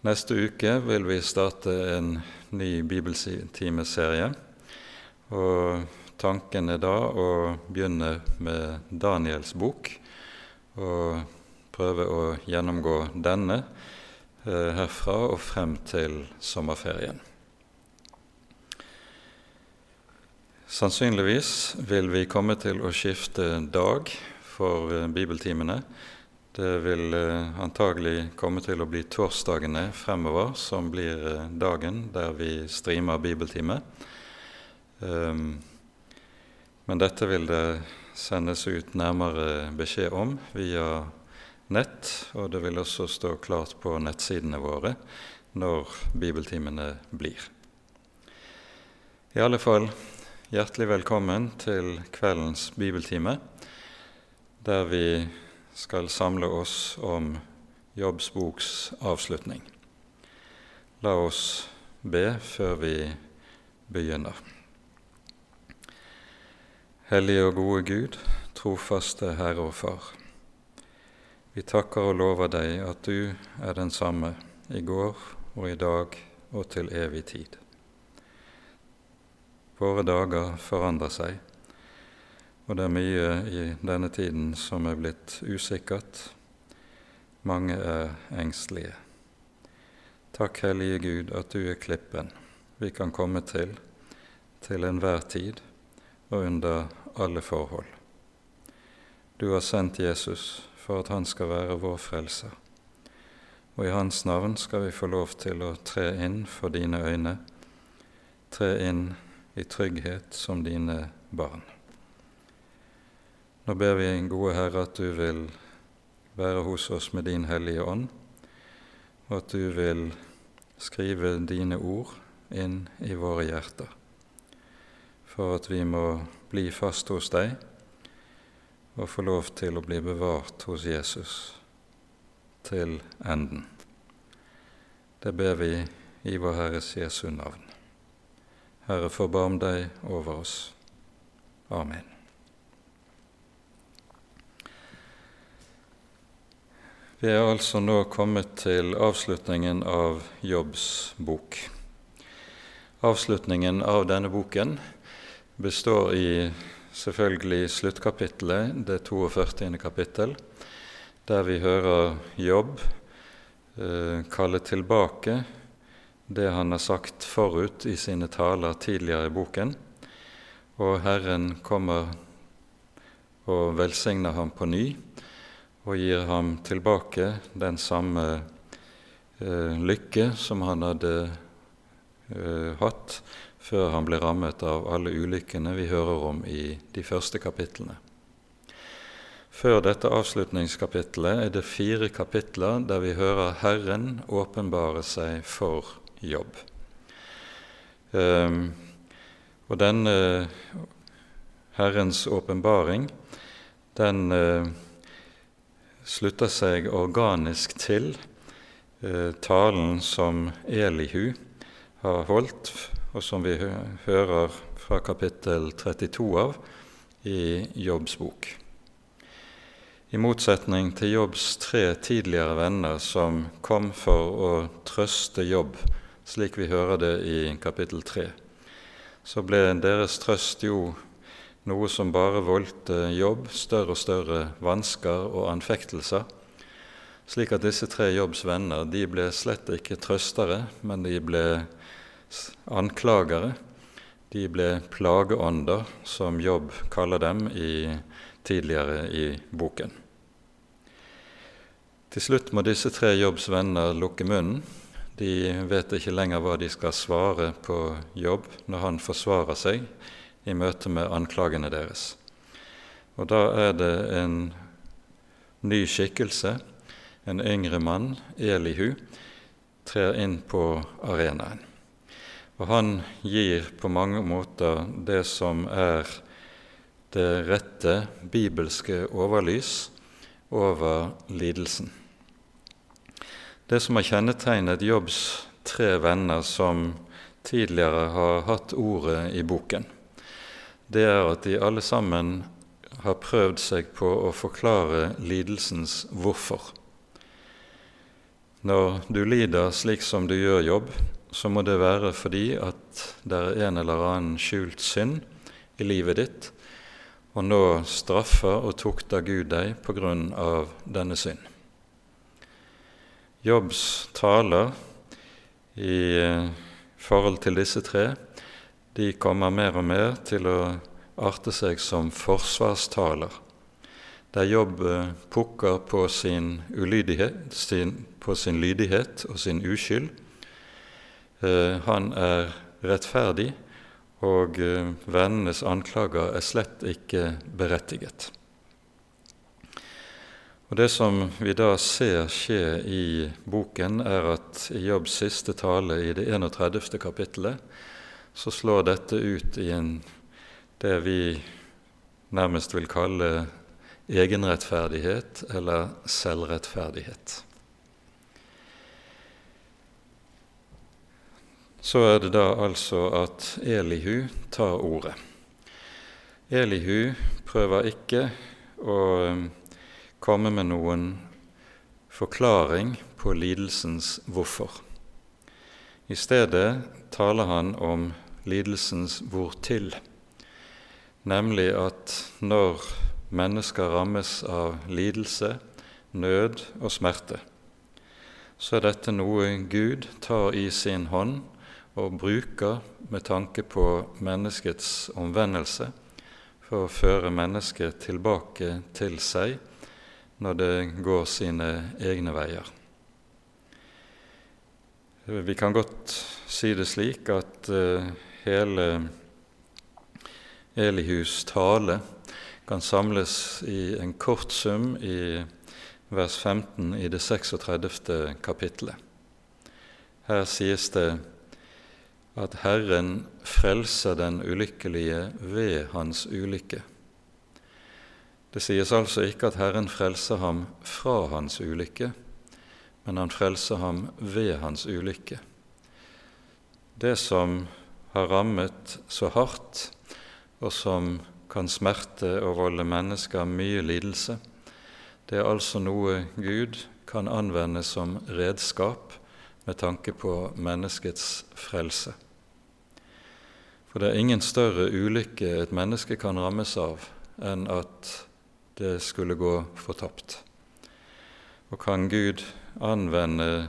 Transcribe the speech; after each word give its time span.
Neste 0.00 0.32
uke 0.32 0.78
vil 0.80 1.04
vi 1.04 1.18
starte 1.20 1.72
en 1.92 2.14
ny 2.56 2.68
bibeltimeserie. 2.88 4.30
Og 5.36 5.82
tanken 6.16 6.72
er 6.72 6.78
da 6.80 6.94
å 7.04 7.26
begynne 7.68 8.14
med 8.40 8.86
Daniels 8.88 9.52
bok 9.52 9.90
og 10.80 11.20
prøve 11.76 12.06
å 12.08 12.22
gjennomgå 12.48 12.94
denne 13.12 13.58
eh, 13.60 14.70
herfra 14.78 15.18
og 15.34 15.36
frem 15.44 15.76
til 15.84 16.22
sommerferien. 16.40 17.20
Sannsynligvis 20.64 21.52
vil 21.92 22.08
vi 22.08 22.24
komme 22.24 22.56
til 22.56 22.80
å 22.80 22.94
skifte 22.96 23.52
dag 23.68 24.08
for 24.56 24.96
eh, 24.96 25.10
bibeltimene. 25.12 25.82
Det 26.52 26.78
vil 26.78 27.14
eh, 27.14 27.60
antagelig 27.62 28.32
komme 28.34 28.58
til 28.64 28.82
å 28.82 28.86
bli 28.90 29.04
torsdagene 29.06 29.92
fremover 29.94 30.56
som 30.58 30.88
blir 30.90 31.20
eh, 31.30 31.44
dagen 31.54 32.08
der 32.10 32.32
vi 32.34 32.64
streamer 32.66 33.20
bibeltime. 33.22 33.76
Um, 34.98 35.60
men 36.90 36.98
dette 36.98 37.28
vil 37.30 37.46
det 37.46 37.80
sendes 38.18 38.66
ut 38.66 38.96
nærmere 38.98 39.70
beskjed 39.78 40.10
om 40.10 40.32
via 40.50 41.04
nett, 41.70 42.10
og 42.34 42.50
det 42.50 42.64
vil 42.64 42.82
også 42.82 43.06
stå 43.06 43.36
klart 43.38 43.76
på 43.78 43.94
nettsidene 44.02 44.58
våre 44.58 44.96
når 45.54 45.92
bibeltimene 46.18 46.96
blir. 47.14 47.46
I 49.38 49.44
alle 49.46 49.62
fall 49.62 49.86
hjertelig 50.50 50.90
velkommen 50.96 51.52
til 51.62 52.00
kveldens 52.10 52.72
bibeltime, 52.74 53.36
der 54.66 54.90
vi 54.90 55.04
skal 55.80 56.08
samle 56.08 56.46
oss 56.46 56.98
om 57.00 57.38
Jobbs 57.94 58.32
boks 58.34 58.92
avslutning. 59.00 59.62
La 61.00 61.14
oss 61.16 61.68
be 62.02 62.36
før 62.44 62.74
vi 62.82 62.94
begynner. 63.88 64.36
Hellige 67.08 67.46
og 67.48 67.54
gode 67.56 67.82
Gud, 67.88 68.18
trofaste 68.54 69.32
Herre 69.40 69.70
og 69.70 69.74
Far. 69.74 70.12
Vi 71.56 71.64
takker 71.64 72.12
og 72.12 72.20
lover 72.20 72.52
deg 72.52 72.84
at 72.84 73.00
du 73.08 73.32
er 73.64 73.74
den 73.74 73.90
samme 73.90 74.34
i 74.68 74.84
går 74.84 75.16
og 75.56 75.70
i 75.70 75.78
dag 75.80 76.20
og 76.52 76.68
til 76.76 76.92
evig 76.92 77.24
tid. 77.32 77.56
Våre 79.80 80.04
dager 80.04 80.58
forandrer 80.60 81.16
seg 81.16 81.40
og 82.70 82.76
det 82.78 82.84
er 82.86 82.92
mye 82.94 83.30
i 83.50 83.62
denne 83.82 84.08
tiden 84.14 84.52
som 84.54 84.84
er 84.86 84.94
blitt 84.94 85.40
usikkert. 85.42 86.20
Mange 87.42 87.74
er 87.74 88.12
engstelige. 88.30 88.92
Takk, 90.30 90.60
Hellige 90.62 91.00
Gud, 91.02 91.32
at 91.34 91.50
du 91.50 91.64
er 91.66 91.80
klippen 91.82 92.30
vi 92.78 92.92
kan 92.94 93.10
komme 93.10 93.42
til 93.42 93.74
til 94.62 94.86
enhver 94.86 95.24
tid 95.26 95.58
og 96.30 96.46
under 96.46 96.86
alle 97.18 97.42
forhold. 97.42 97.90
Du 99.40 99.50
har 99.50 99.66
sendt 99.66 99.98
Jesus 99.98 100.62
for 100.76 101.02
at 101.02 101.10
han 101.10 101.26
skal 101.26 101.50
være 101.50 101.80
vår 101.80 101.96
frelser, 101.96 102.54
og 103.76 103.84
i 103.86 103.90
hans 103.90 104.22
navn 104.24 104.56
skal 104.56 104.86
vi 104.86 104.94
få 104.94 105.10
lov 105.10 105.34
til 105.42 105.66
å 105.66 105.74
tre 105.84 106.12
inn 106.22 106.44
for 106.46 106.70
dine 106.70 107.02
øyne, 107.02 107.34
tre 108.54 108.72
inn 108.86 109.04
i 109.58 109.66
trygghet 109.66 110.30
som 110.30 110.62
dine 110.64 111.08
barn. 111.34 111.66
Nå 113.66 113.74
ber 113.74 113.94
vi, 113.94 114.08
gode 114.28 114.54
Herre, 114.56 114.86
at 114.86 114.96
du 114.96 115.10
vil 115.12 115.44
være 116.38 116.62
hos 116.64 116.88
oss 116.90 117.12
med 117.12 117.26
din 117.28 117.44
Hellige 117.44 117.84
Ånd, 117.84 118.08
og 119.28 119.36
at 119.36 119.52
du 119.52 119.70
vil 119.76 120.08
skrive 120.80 121.36
dine 121.46 121.76
ord 121.76 122.14
inn 122.50 122.86
i 123.04 123.14
våre 123.14 123.44
hjerter, 123.50 123.90
for 125.28 125.58
at 125.58 125.68
vi 125.70 125.84
må 125.84 126.22
bli 126.50 126.70
fast 126.72 127.12
hos 127.12 127.28
deg 127.30 127.52
og 128.96 129.08
få 129.08 129.24
lov 129.28 129.52
til 129.60 129.76
å 129.76 129.84
bli 129.84 130.00
bevart 130.04 130.64
hos 130.66 130.86
Jesus 130.88 131.34
til 132.66 132.98
enden. 133.20 133.66
Det 135.20 135.34
ber 135.36 135.60
vi 135.60 135.74
i 136.32 136.36
vår 136.40 136.56
Herres 136.58 136.94
Jesu 136.96 137.28
navn. 137.30 137.62
Herre, 138.88 139.12
forbarm 139.12 139.60
deg 139.62 139.92
over 140.08 140.40
oss. 140.40 140.72
Amen. 141.70 142.09
Vi 147.20 147.28
er 147.28 147.42
altså 147.44 147.82
nå 147.84 148.06
kommet 148.08 148.54
til 148.62 148.94
avslutningen 148.96 149.82
av 149.84 150.22
Jobbs 150.40 150.84
bok. 151.20 151.58
Avslutningen 153.04 153.82
av 153.84 154.06
denne 154.08 154.30
boken 154.32 154.78
består 155.60 156.14
i 156.16 156.30
selvfølgelig 156.96 157.68
sluttkapittelet, 157.74 158.72
det 158.88 159.02
42. 159.10 159.68
kapittel, 159.82 160.32
der 161.28 161.44
vi 161.44 161.58
hører 161.60 162.16
Jobb 162.40 162.80
eh, 162.80 164.24
kalle 164.32 164.62
tilbake 164.64 165.42
det 166.24 166.48
han 166.56 166.72
har 166.72 166.80
sagt 166.80 167.28
forut 167.28 167.84
i 167.84 167.98
sine 168.00 168.32
taler 168.32 168.80
tidligere 168.80 169.28
i 169.28 169.36
boken, 169.42 169.76
og 170.80 171.02
Herren 171.04 171.58
kommer 171.60 172.08
og 173.44 173.76
velsigner 173.76 174.32
ham 174.40 174.56
på 174.56 174.72
ny 174.72 174.86
og 175.88 175.96
gir 175.96 176.26
ham 176.28 176.58
tilbake 176.66 177.32
den 177.56 177.78
samme 177.80 178.26
eh, 179.40 179.78
lykke 179.80 180.32
som 180.36 180.64
han 180.66 180.84
hadde 180.84 181.14
eh, 182.34 182.76
hatt 182.80 183.20
før 183.60 183.90
han 183.94 184.06
ble 184.08 184.20
rammet 184.20 184.62
av 184.66 184.88
alle 184.92 185.12
ulykkene 185.12 185.72
vi 185.76 185.88
hører 185.90 186.28
om 186.30 186.44
i 186.48 186.78
de 186.92 187.04
første 187.04 187.40
kapitlene. 187.40 187.96
Før 189.50 189.82
dette 189.84 190.08
avslutningskapittelet 190.08 191.44
er 191.44 191.50
det 191.52 191.66
fire 191.68 192.08
kapitler 192.08 192.80
der 192.88 193.02
vi 193.02 193.16
hører 193.18 193.58
Herren 193.60 194.22
åpenbare 194.28 195.02
seg 195.04 195.42
for 195.44 195.98
jobb. 196.24 196.54
Um, 198.12 198.72
og 199.68 199.78
denne 199.82 200.14
Herrens 201.76 202.24
åpenbaring, 202.26 203.10
den 204.00 204.32
uh, 204.32 204.70
slutter 206.10 206.50
seg 206.50 206.88
organisk 206.90 207.76
til 207.78 208.12
eh, 209.04 209.30
talen 209.44 210.00
som 210.02 210.48
Elihu 210.66 211.32
har 212.02 212.26
holdt, 212.30 212.72
og 213.14 213.22
som 213.22 213.44
vi 213.46 213.54
hører 214.06 214.56
fra 214.80 214.98
kapittel 215.06 215.70
32 215.78 216.26
av 216.40 216.58
i 217.28 217.68
Jobbs 217.78 218.16
bok. 218.18 218.48
I 220.10 220.18
motsetning 220.18 220.90
til 220.98 221.12
Jobbs 221.14 221.44
tre 221.62 221.84
tidligere 222.02 222.56
venner 222.58 222.98
som 222.98 223.44
kom 223.62 223.92
for 223.94 224.40
å 224.48 224.52
trøste 224.88 225.44
Jobb, 225.46 225.76
slik 226.26 226.58
vi 226.58 226.66
hører 226.72 226.98
det 226.98 227.12
i 227.22 227.38
kapittel 227.62 228.02
3, 228.06 228.26
så 229.22 229.44
ble 229.46 229.62
deres 229.78 230.18
trøst 230.22 230.66
jo 230.66 230.88
noe 231.70 231.88
som 231.88 232.10
bare 232.12 232.42
voldte 232.44 233.10
jobb 233.14 233.48
større 233.54 233.94
og 233.94 234.00
større 234.00 234.40
vansker 234.64 235.30
og 235.30 235.48
anfektelser, 235.52 236.26
slik 237.30 237.52
at 237.54 237.62
disse 237.62 237.86
tre 237.90 238.08
Jobbs 238.10 238.42
venner 238.46 238.88
de 238.90 239.04
ble 239.06 239.28
slett 239.34 239.70
ikke 239.70 240.00
trøstere, 240.02 240.64
men 240.82 241.06
de 241.06 241.20
ble 241.22 241.44
anklagere. 242.66 243.54
De 244.30 244.46
ble 244.50 244.80
plageånder, 244.90 245.86
som 246.06 246.38
Jobb 246.42 246.70
kaller 246.90 247.22
dem 247.22 247.48
i, 247.50 247.96
tidligere 248.46 249.08
i 249.10 249.24
boken. 249.50 249.94
Til 252.10 252.22
slutt 252.22 252.50
må 252.54 252.62
disse 252.66 252.90
tre 252.94 253.12
Jobbs 253.14 253.46
venner 253.50 253.94
lukke 253.94 254.26
munnen. 254.26 254.62
De 255.18 255.50
vet 255.70 255.92
ikke 255.94 256.14
lenger 256.14 256.42
hva 256.42 256.56
de 256.58 256.70
skal 256.70 256.94
svare 256.96 257.52
på 257.62 257.78
Jobb 258.18 258.46
når 258.70 258.86
han 258.86 259.02
forsvarer 259.02 259.58
seg 259.58 259.86
i 260.50 260.56
møte 260.56 260.90
med 260.92 261.10
anklagene 261.14 261.70
deres. 261.72 262.14
Og 263.16 263.30
da 263.30 263.40
er 263.68 263.72
det 263.78 263.94
en 264.18 264.36
ny 265.60 265.84
skikkelse, 265.88 266.56
en 267.28 267.42
yngre 267.44 267.80
mann, 267.82 268.14
Elihu, 268.36 268.94
trer 269.84 270.16
inn 270.20 270.40
på 270.48 270.80
arenaen. 271.04 271.60
Og 272.60 272.68
han 272.68 272.90
gir 273.24 273.70
på 273.80 273.88
mange 273.88 274.20
måter 274.24 274.84
det 275.06 275.22
som 275.28 275.64
er 275.72 276.08
det 277.14 277.28
rette 277.48 277.94
bibelske 278.32 279.06
overlys 279.10 279.90
over 280.50 281.10
lidelsen. 281.32 281.88
Det 283.66 283.80
som 283.80 283.96
har 283.96 284.06
kjennetegnet 284.06 284.82
Jobbs 284.82 285.20
tre 285.66 285.96
venner 286.02 286.42
som 286.42 286.92
tidligere 287.46 288.08
har 288.14 288.44
hatt 288.48 288.74
ordet 288.74 289.30
i 289.34 289.42
boken, 289.46 289.86
det 290.90 291.06
er 291.06 291.28
at 291.30 291.46
de 291.46 291.58
alle 291.62 291.82
sammen 291.84 292.40
har 293.04 293.20
prøvd 293.22 293.60
seg 293.62 293.92
på 293.96 294.08
å 294.26 294.32
forklare 294.34 295.14
lidelsens 295.22 296.02
hvorfor. 296.10 296.72
Når 298.66 299.06
du 299.08 299.22
lider 299.24 299.70
slik 299.72 300.02
som 300.04 300.26
du 300.28 300.34
gjør 300.36 300.66
jobb, 300.66 300.90
så 301.32 301.48
må 301.48 301.62
det 301.62 301.78
være 301.80 302.10
fordi 302.12 302.58
at 302.58 303.04
det 303.22 303.38
er 303.38 303.68
en 303.68 303.80
eller 303.80 304.02
annen 304.10 304.34
skjult 304.42 304.82
synd 304.82 305.22
i 305.80 305.86
livet 305.86 306.18
ditt, 306.18 306.50
og 307.38 307.46
nå 307.46 307.62
straffer 307.86 308.66
og 308.66 308.74
tukter 308.82 309.22
Gud 309.24 309.52
deg 309.54 309.78
på 309.84 309.94
grunn 309.96 310.32
av 310.34 310.74
denne 310.84 311.16
synd. 311.16 311.38
Jobbs 313.46 314.10
taler 314.12 314.74
i 315.80 316.00
eh, 316.20 316.50
forhold 317.00 317.38
til 317.40 317.56
disse 317.56 317.80
tre, 317.86 318.10
de 318.96 319.12
kommer 319.12 319.50
mer 319.54 319.76
og 319.78 319.86
mer 319.86 320.16
til 320.26 320.48
å 320.50 320.58
arte 321.20 321.52
seg 321.54 321.78
som 321.82 322.10
forsvarstaler 322.14 323.40
der 324.30 324.46
Jobb 324.46 324.80
eh, 324.86 325.08
pukker 325.30 325.78
på 325.78 326.08
sin, 326.08 326.62
sin, 327.50 328.06
på 328.20 328.34
sin 328.34 328.60
lydighet 328.60 329.24
og 329.28 329.38
sin 329.38 329.62
uskyld. 329.66 330.10
Eh, 331.40 331.80
han 331.86 332.12
er 332.14 332.52
rettferdig, 332.86 333.50
og 334.22 334.60
eh, 334.62 334.92
vennenes 335.10 335.64
anklager 335.66 336.36
er 336.36 336.44
slett 336.46 336.84
ikke 336.86 337.40
berettiget. 337.58 338.30
Og 340.70 340.76
Det 340.78 340.86
som 340.86 341.24
vi 341.42 341.50
da 341.58 341.72
ser 341.82 342.28
skje 342.30 342.62
i 342.86 343.04
boken, 343.50 344.04
er 344.06 344.28
at 344.36 344.68
i 344.70 344.84
Jobbs 344.86 345.16
siste 345.24 345.56
tale 345.58 345.96
i 346.04 346.12
det 346.14 346.28
31. 346.30 346.94
kapittelet, 347.02 347.58
så 348.40 348.50
slår 348.50 348.82
dette 348.82 349.16
ut 349.16 349.58
i 349.58 349.70
en, 349.70 350.02
det 350.78 351.00
vi 351.04 351.42
nærmest 352.32 352.72
vil 352.72 352.86
kalle 352.88 353.26
egenrettferdighet 354.08 355.42
eller 355.52 355.90
selvrettferdighet. 356.08 357.34
Så 361.84 362.00
er 362.14 362.22
det 362.22 362.30
da 362.32 362.46
altså 362.64 363.02
at 363.18 363.44
Elihu 363.60 364.30
tar 364.48 364.80
ordet. 364.88 365.12
Elihu 366.48 367.12
prøver 367.44 367.90
ikke 367.92 368.22
å 368.80 368.96
um, 369.34 369.44
komme 370.16 370.48
med 370.48 370.70
noen 370.72 371.04
forklaring 372.08 372.96
på 373.20 373.36
lidelsens 373.36 374.16
hvorfor. 374.24 374.80
I 376.08 376.16
stedet 376.16 376.80
taler 377.12 377.52
han 377.52 377.76
om 377.76 378.10
lidelsens 378.48 379.20
hvortil, 379.30 379.94
nemlig 381.28 381.70
at 381.76 382.14
når 382.40 382.82
mennesker 383.30 383.92
rammes 383.94 384.40
av 384.48 384.78
lidelse, 384.88 385.58
nød 386.12 386.64
og 386.80 386.90
smerte, 386.90 387.38
så 388.58 388.76
er 388.76 388.88
dette 388.88 389.12
noe 389.14 389.46
Gud 389.70 390.08
tar 390.20 390.56
i 390.58 390.66
sin 390.74 391.06
hånd 391.12 391.38
og 391.98 392.18
bruker 392.20 392.80
med 393.10 393.24
tanke 393.26 393.62
på 393.62 393.86
menneskets 394.20 395.10
omvendelse 395.18 395.90
for 396.66 396.86
å 396.86 396.92
føre 396.92 397.32
mennesket 397.34 398.02
tilbake 398.04 398.80
til 398.94 399.18
seg 399.22 399.56
når 400.40 400.58
det 400.60 400.74
går 401.04 401.24
sine 401.28 401.70
egne 402.00 402.34
veier. 402.34 402.68
Vi 405.30 405.54
kan 405.54 405.74
godt 405.76 406.14
si 406.50 406.72
det 406.74 406.88
slik 406.88 407.28
at 407.30 407.68
uh, 407.70 408.06
hele 408.44 409.08
Elihus 410.76 411.44
tale 411.44 412.00
kan 412.68 412.80
samles 412.80 413.62
i 413.66 413.96
en 413.98 414.12
kort 414.12 414.52
sum 414.52 414.94
i 414.96 415.42
vers 416.08 416.36
15 416.38 416.94
i 416.94 417.08
det 417.08 417.18
36. 417.18 418.34
kapittelet. 418.42 418.94
Her 420.28 420.44
sies 420.46 420.88
det 420.94 421.18
at 422.38 422.54
Herren 422.62 423.26
frelser 423.42 424.14
den 424.14 424.40
ulykkelige 424.46 425.32
ved 425.40 425.90
hans 425.92 426.26
ulykke. 426.26 426.82
Det 428.54 428.62
sies 428.62 428.92
altså 428.92 429.26
ikke 429.26 429.50
at 429.50 429.58
Herren 429.58 429.88
frelser 429.90 430.38
ham 430.42 430.64
fra 430.82 431.26
hans 431.34 431.60
ulykke, 431.60 432.12
men 433.04 433.18
han 433.18 433.30
frelser 433.30 433.82
ham 433.82 434.08
ved 434.18 434.56
hans 434.62 434.86
ulykke. 434.86 435.38
Det 437.00 437.18
som 437.18 437.64
har 438.12 438.30
rammet 438.30 438.98
så 439.08 439.30
hardt, 439.34 439.90
og 440.60 440.72
som 440.74 441.18
kan 441.50 441.68
smerte 441.70 442.38
og 442.44 442.56
volde 442.58 442.84
mennesker 442.86 443.46
mye 443.48 443.82
lidelse. 443.82 444.38
Det 445.30 445.38
er 445.38 445.46
altså 445.46 445.82
noe 445.82 446.24
Gud 446.36 446.78
kan 447.10 447.30
anvende 447.30 447.82
som 447.86 448.18
redskap 448.28 449.14
med 449.66 449.78
tanke 449.78 450.12
på 450.12 450.52
menneskets 450.56 451.44
frelse. 451.54 452.14
For 453.90 454.02
det 454.02 454.10
er 454.10 454.22
ingen 454.22 454.42
større 454.42 454.86
ulykke 454.90 455.56
et 455.64 455.74
menneske 455.74 456.18
kan 456.18 456.38
rammes 456.38 456.76
av 456.78 457.08
enn 457.42 457.66
at 457.70 458.10
det 458.78 459.00
skulle 459.02 459.34
gå 459.38 459.56
fortapt. 459.78 460.38
Og 461.70 461.78
kan 461.82 462.08
Gud 462.10 462.44
anvende 462.82 463.68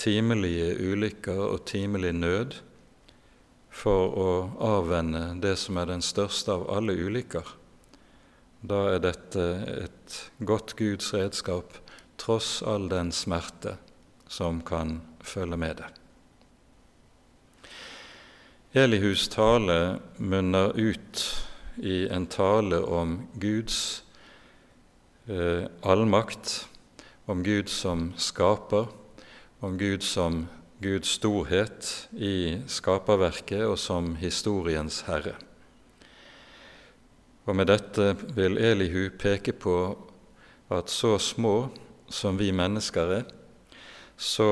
timelige 0.00 0.74
ulykker 0.78 1.42
og 1.50 1.64
timelig 1.66 2.12
nød 2.18 2.60
for 3.80 4.16
å 4.20 4.30
avvenne 4.60 5.40
det 5.40 5.54
som 5.60 5.78
er 5.80 5.88
den 5.88 6.04
største 6.04 6.52
av 6.52 6.66
alle 6.74 6.96
ulykker. 6.98 7.46
Da 8.60 8.80
er 8.94 9.00
dette 9.00 9.46
et 9.80 10.18
godt 10.44 10.74
Guds 10.76 11.14
redskap 11.16 11.78
tross 12.20 12.60
all 12.66 12.90
den 12.92 13.12
smerte 13.16 13.78
som 14.28 14.60
kan 14.60 14.98
følge 15.24 15.56
med 15.56 15.80
det. 15.80 15.88
Elihus 18.76 19.28
tale 19.32 19.98
munner 20.18 20.76
ut 20.76 21.24
i 21.82 22.04
en 22.12 22.28
tale 22.30 22.78
om 22.84 23.16
Guds 23.40 24.04
eh, 25.26 25.64
allmakt, 25.82 26.68
om 27.26 27.42
Gud 27.42 27.72
som 27.72 28.12
skaper, 28.16 28.86
om 29.60 29.78
Gud 29.78 30.04
som 30.06 30.44
Guds 30.80 31.18
storhet 31.18 32.08
i 32.16 32.62
skaperverket 32.64 33.66
og 33.66 33.76
som 33.76 34.14
historiens 34.16 35.02
herre. 35.04 35.34
Og 37.44 37.56
Med 37.56 37.68
dette 37.68 38.14
vil 38.36 38.56
Elihu 38.56 39.10
peke 39.18 39.52
på 39.52 39.76
at 40.72 40.88
så 40.88 41.18
små 41.18 41.68
som 42.08 42.38
vi 42.40 42.48
mennesker 42.52 43.12
er, 43.18 43.28
så 44.16 44.48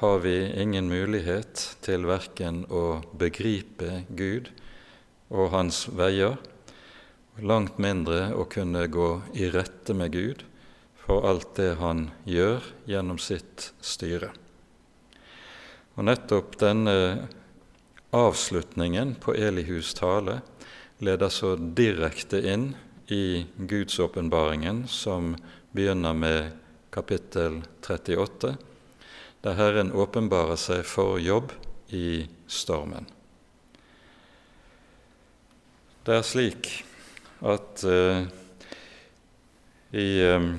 har 0.00 0.18
vi 0.24 0.36
ingen 0.56 0.88
mulighet 0.88 1.64
til 1.84 2.08
verken 2.08 2.62
å 2.70 3.02
begripe 3.18 4.04
Gud 4.08 4.48
og 5.28 5.50
hans 5.52 5.84
veier, 5.92 6.38
langt 7.44 7.76
mindre 7.76 8.30
å 8.32 8.48
kunne 8.48 8.86
gå 8.88 9.10
i 9.36 9.52
rette 9.52 9.92
med 9.94 10.16
Gud 10.16 10.44
for 11.04 11.28
alt 11.28 11.56
det 11.60 11.74
han 11.82 12.08
gjør 12.24 12.62
gjennom 12.88 13.20
sitt 13.20 13.72
styre. 13.80 14.32
Og 15.98 16.06
nettopp 16.06 16.52
denne 16.60 17.26
avslutningen 18.14 19.16
på 19.18 19.34
Elihus 19.34 19.90
tale 19.98 20.36
leder 21.02 21.32
så 21.34 21.56
direkte 21.58 22.38
inn 22.38 22.68
i 23.10 23.42
Gudsåpenbaringen, 23.56 24.84
som 24.86 25.34
begynner 25.74 26.14
med 26.14 26.52
kapittel 26.94 27.64
38, 27.82 28.54
der 29.42 29.58
Herren 29.58 29.90
åpenbarer 29.90 30.60
seg 30.60 30.86
for 30.86 31.18
jobb 31.18 31.50
i 31.90 32.28
stormen. 32.46 33.10
Det 36.06 36.14
er 36.14 36.26
slik 36.30 36.72
at 37.42 37.82
uh, 37.90 38.22
i 39.98 40.08
um, 40.30 40.52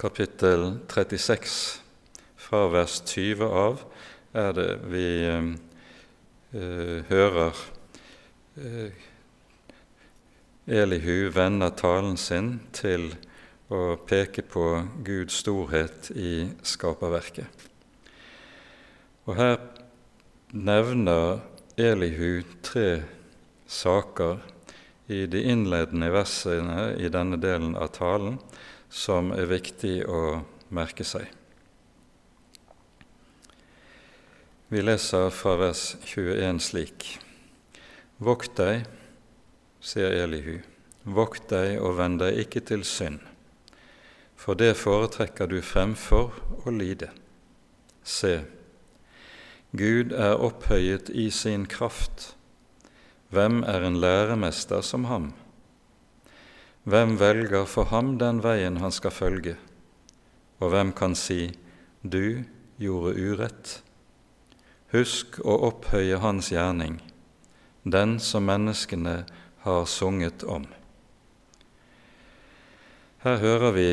kapittel 0.00 0.70
36 0.88 1.83
fra 2.54 2.68
vers 2.70 3.00
20 3.02 3.48
av 3.50 3.80
er 4.38 4.52
det 4.54 4.72
vi 4.86 5.06
eh, 5.26 7.00
hører 7.08 7.62
eh, 8.62 9.00
Elihu 10.70 11.32
vender 11.34 11.74
talen 11.74 12.14
sin 12.20 12.52
til 12.70 13.08
å 13.74 13.96
peke 14.06 14.46
på 14.46 14.68
Guds 15.02 15.40
storhet 15.42 16.12
i 16.14 16.46
skaperverket. 16.62 17.66
Og 19.26 19.34
her 19.40 19.58
nevner 20.54 21.42
Elihu 21.74 22.44
tre 22.62 23.00
saker 23.66 24.44
i 25.10 25.24
de 25.26 25.42
innledende 25.42 26.14
versene 26.14 26.92
i 27.02 27.10
denne 27.10 27.42
delen 27.42 27.74
av 27.74 27.96
talen 27.98 28.38
som 28.86 29.34
er 29.34 29.50
viktig 29.50 30.04
å 30.06 30.44
merke 30.70 31.02
seg. 31.02 31.26
Vi 34.68 34.80
leser 34.80 35.28
fra 35.28 35.58
vers 35.60 35.96
21 36.08 36.60
slik.: 36.64 37.04
Vokt 38.16 38.54
deg, 38.56 38.86
sier 39.84 40.16
Elihu, 40.22 40.62
vokt 41.04 41.50
deg 41.52 41.76
og 41.84 41.98
vend 41.98 42.22
deg 42.22 42.38
ikke 42.46 42.62
til 42.72 42.84
synd. 42.88 43.20
for 44.34 44.56
det 44.56 44.74
foretrekker 44.76 45.46
du 45.48 45.60
fremfor 45.62 46.32
å 46.64 46.72
lide. 46.72 47.10
Se, 48.02 48.42
Gud 49.72 50.12
er 50.12 50.40
opphøyet 50.40 51.08
i 51.10 51.30
sin 51.30 51.66
kraft. 51.66 52.34
Hvem 53.28 53.62
er 53.68 53.84
en 53.84 54.00
læremester 54.00 54.80
som 54.80 55.04
ham? 55.04 55.32
Hvem 56.84 57.18
velger 57.20 57.64
for 57.64 57.84
ham 57.92 58.18
den 58.18 58.42
veien 58.44 58.76
han 58.76 58.92
skal 58.92 59.10
følge? 59.10 59.56
Og 60.60 60.70
hvem 60.72 60.92
kan 60.92 61.14
si, 61.14 61.56
du 62.02 62.44
gjorde 62.78 63.16
urett? 63.16 63.80
Husk 64.94 65.40
å 65.42 65.56
opphøye 65.66 66.20
hans 66.22 66.52
gjerning, 66.52 67.00
den 67.82 68.20
som 68.22 68.46
menneskene 68.46 69.24
har 69.64 69.86
sunget 69.90 70.44
om. 70.46 70.68
Her 73.24 73.40
hører 73.42 73.74
vi 73.74 73.88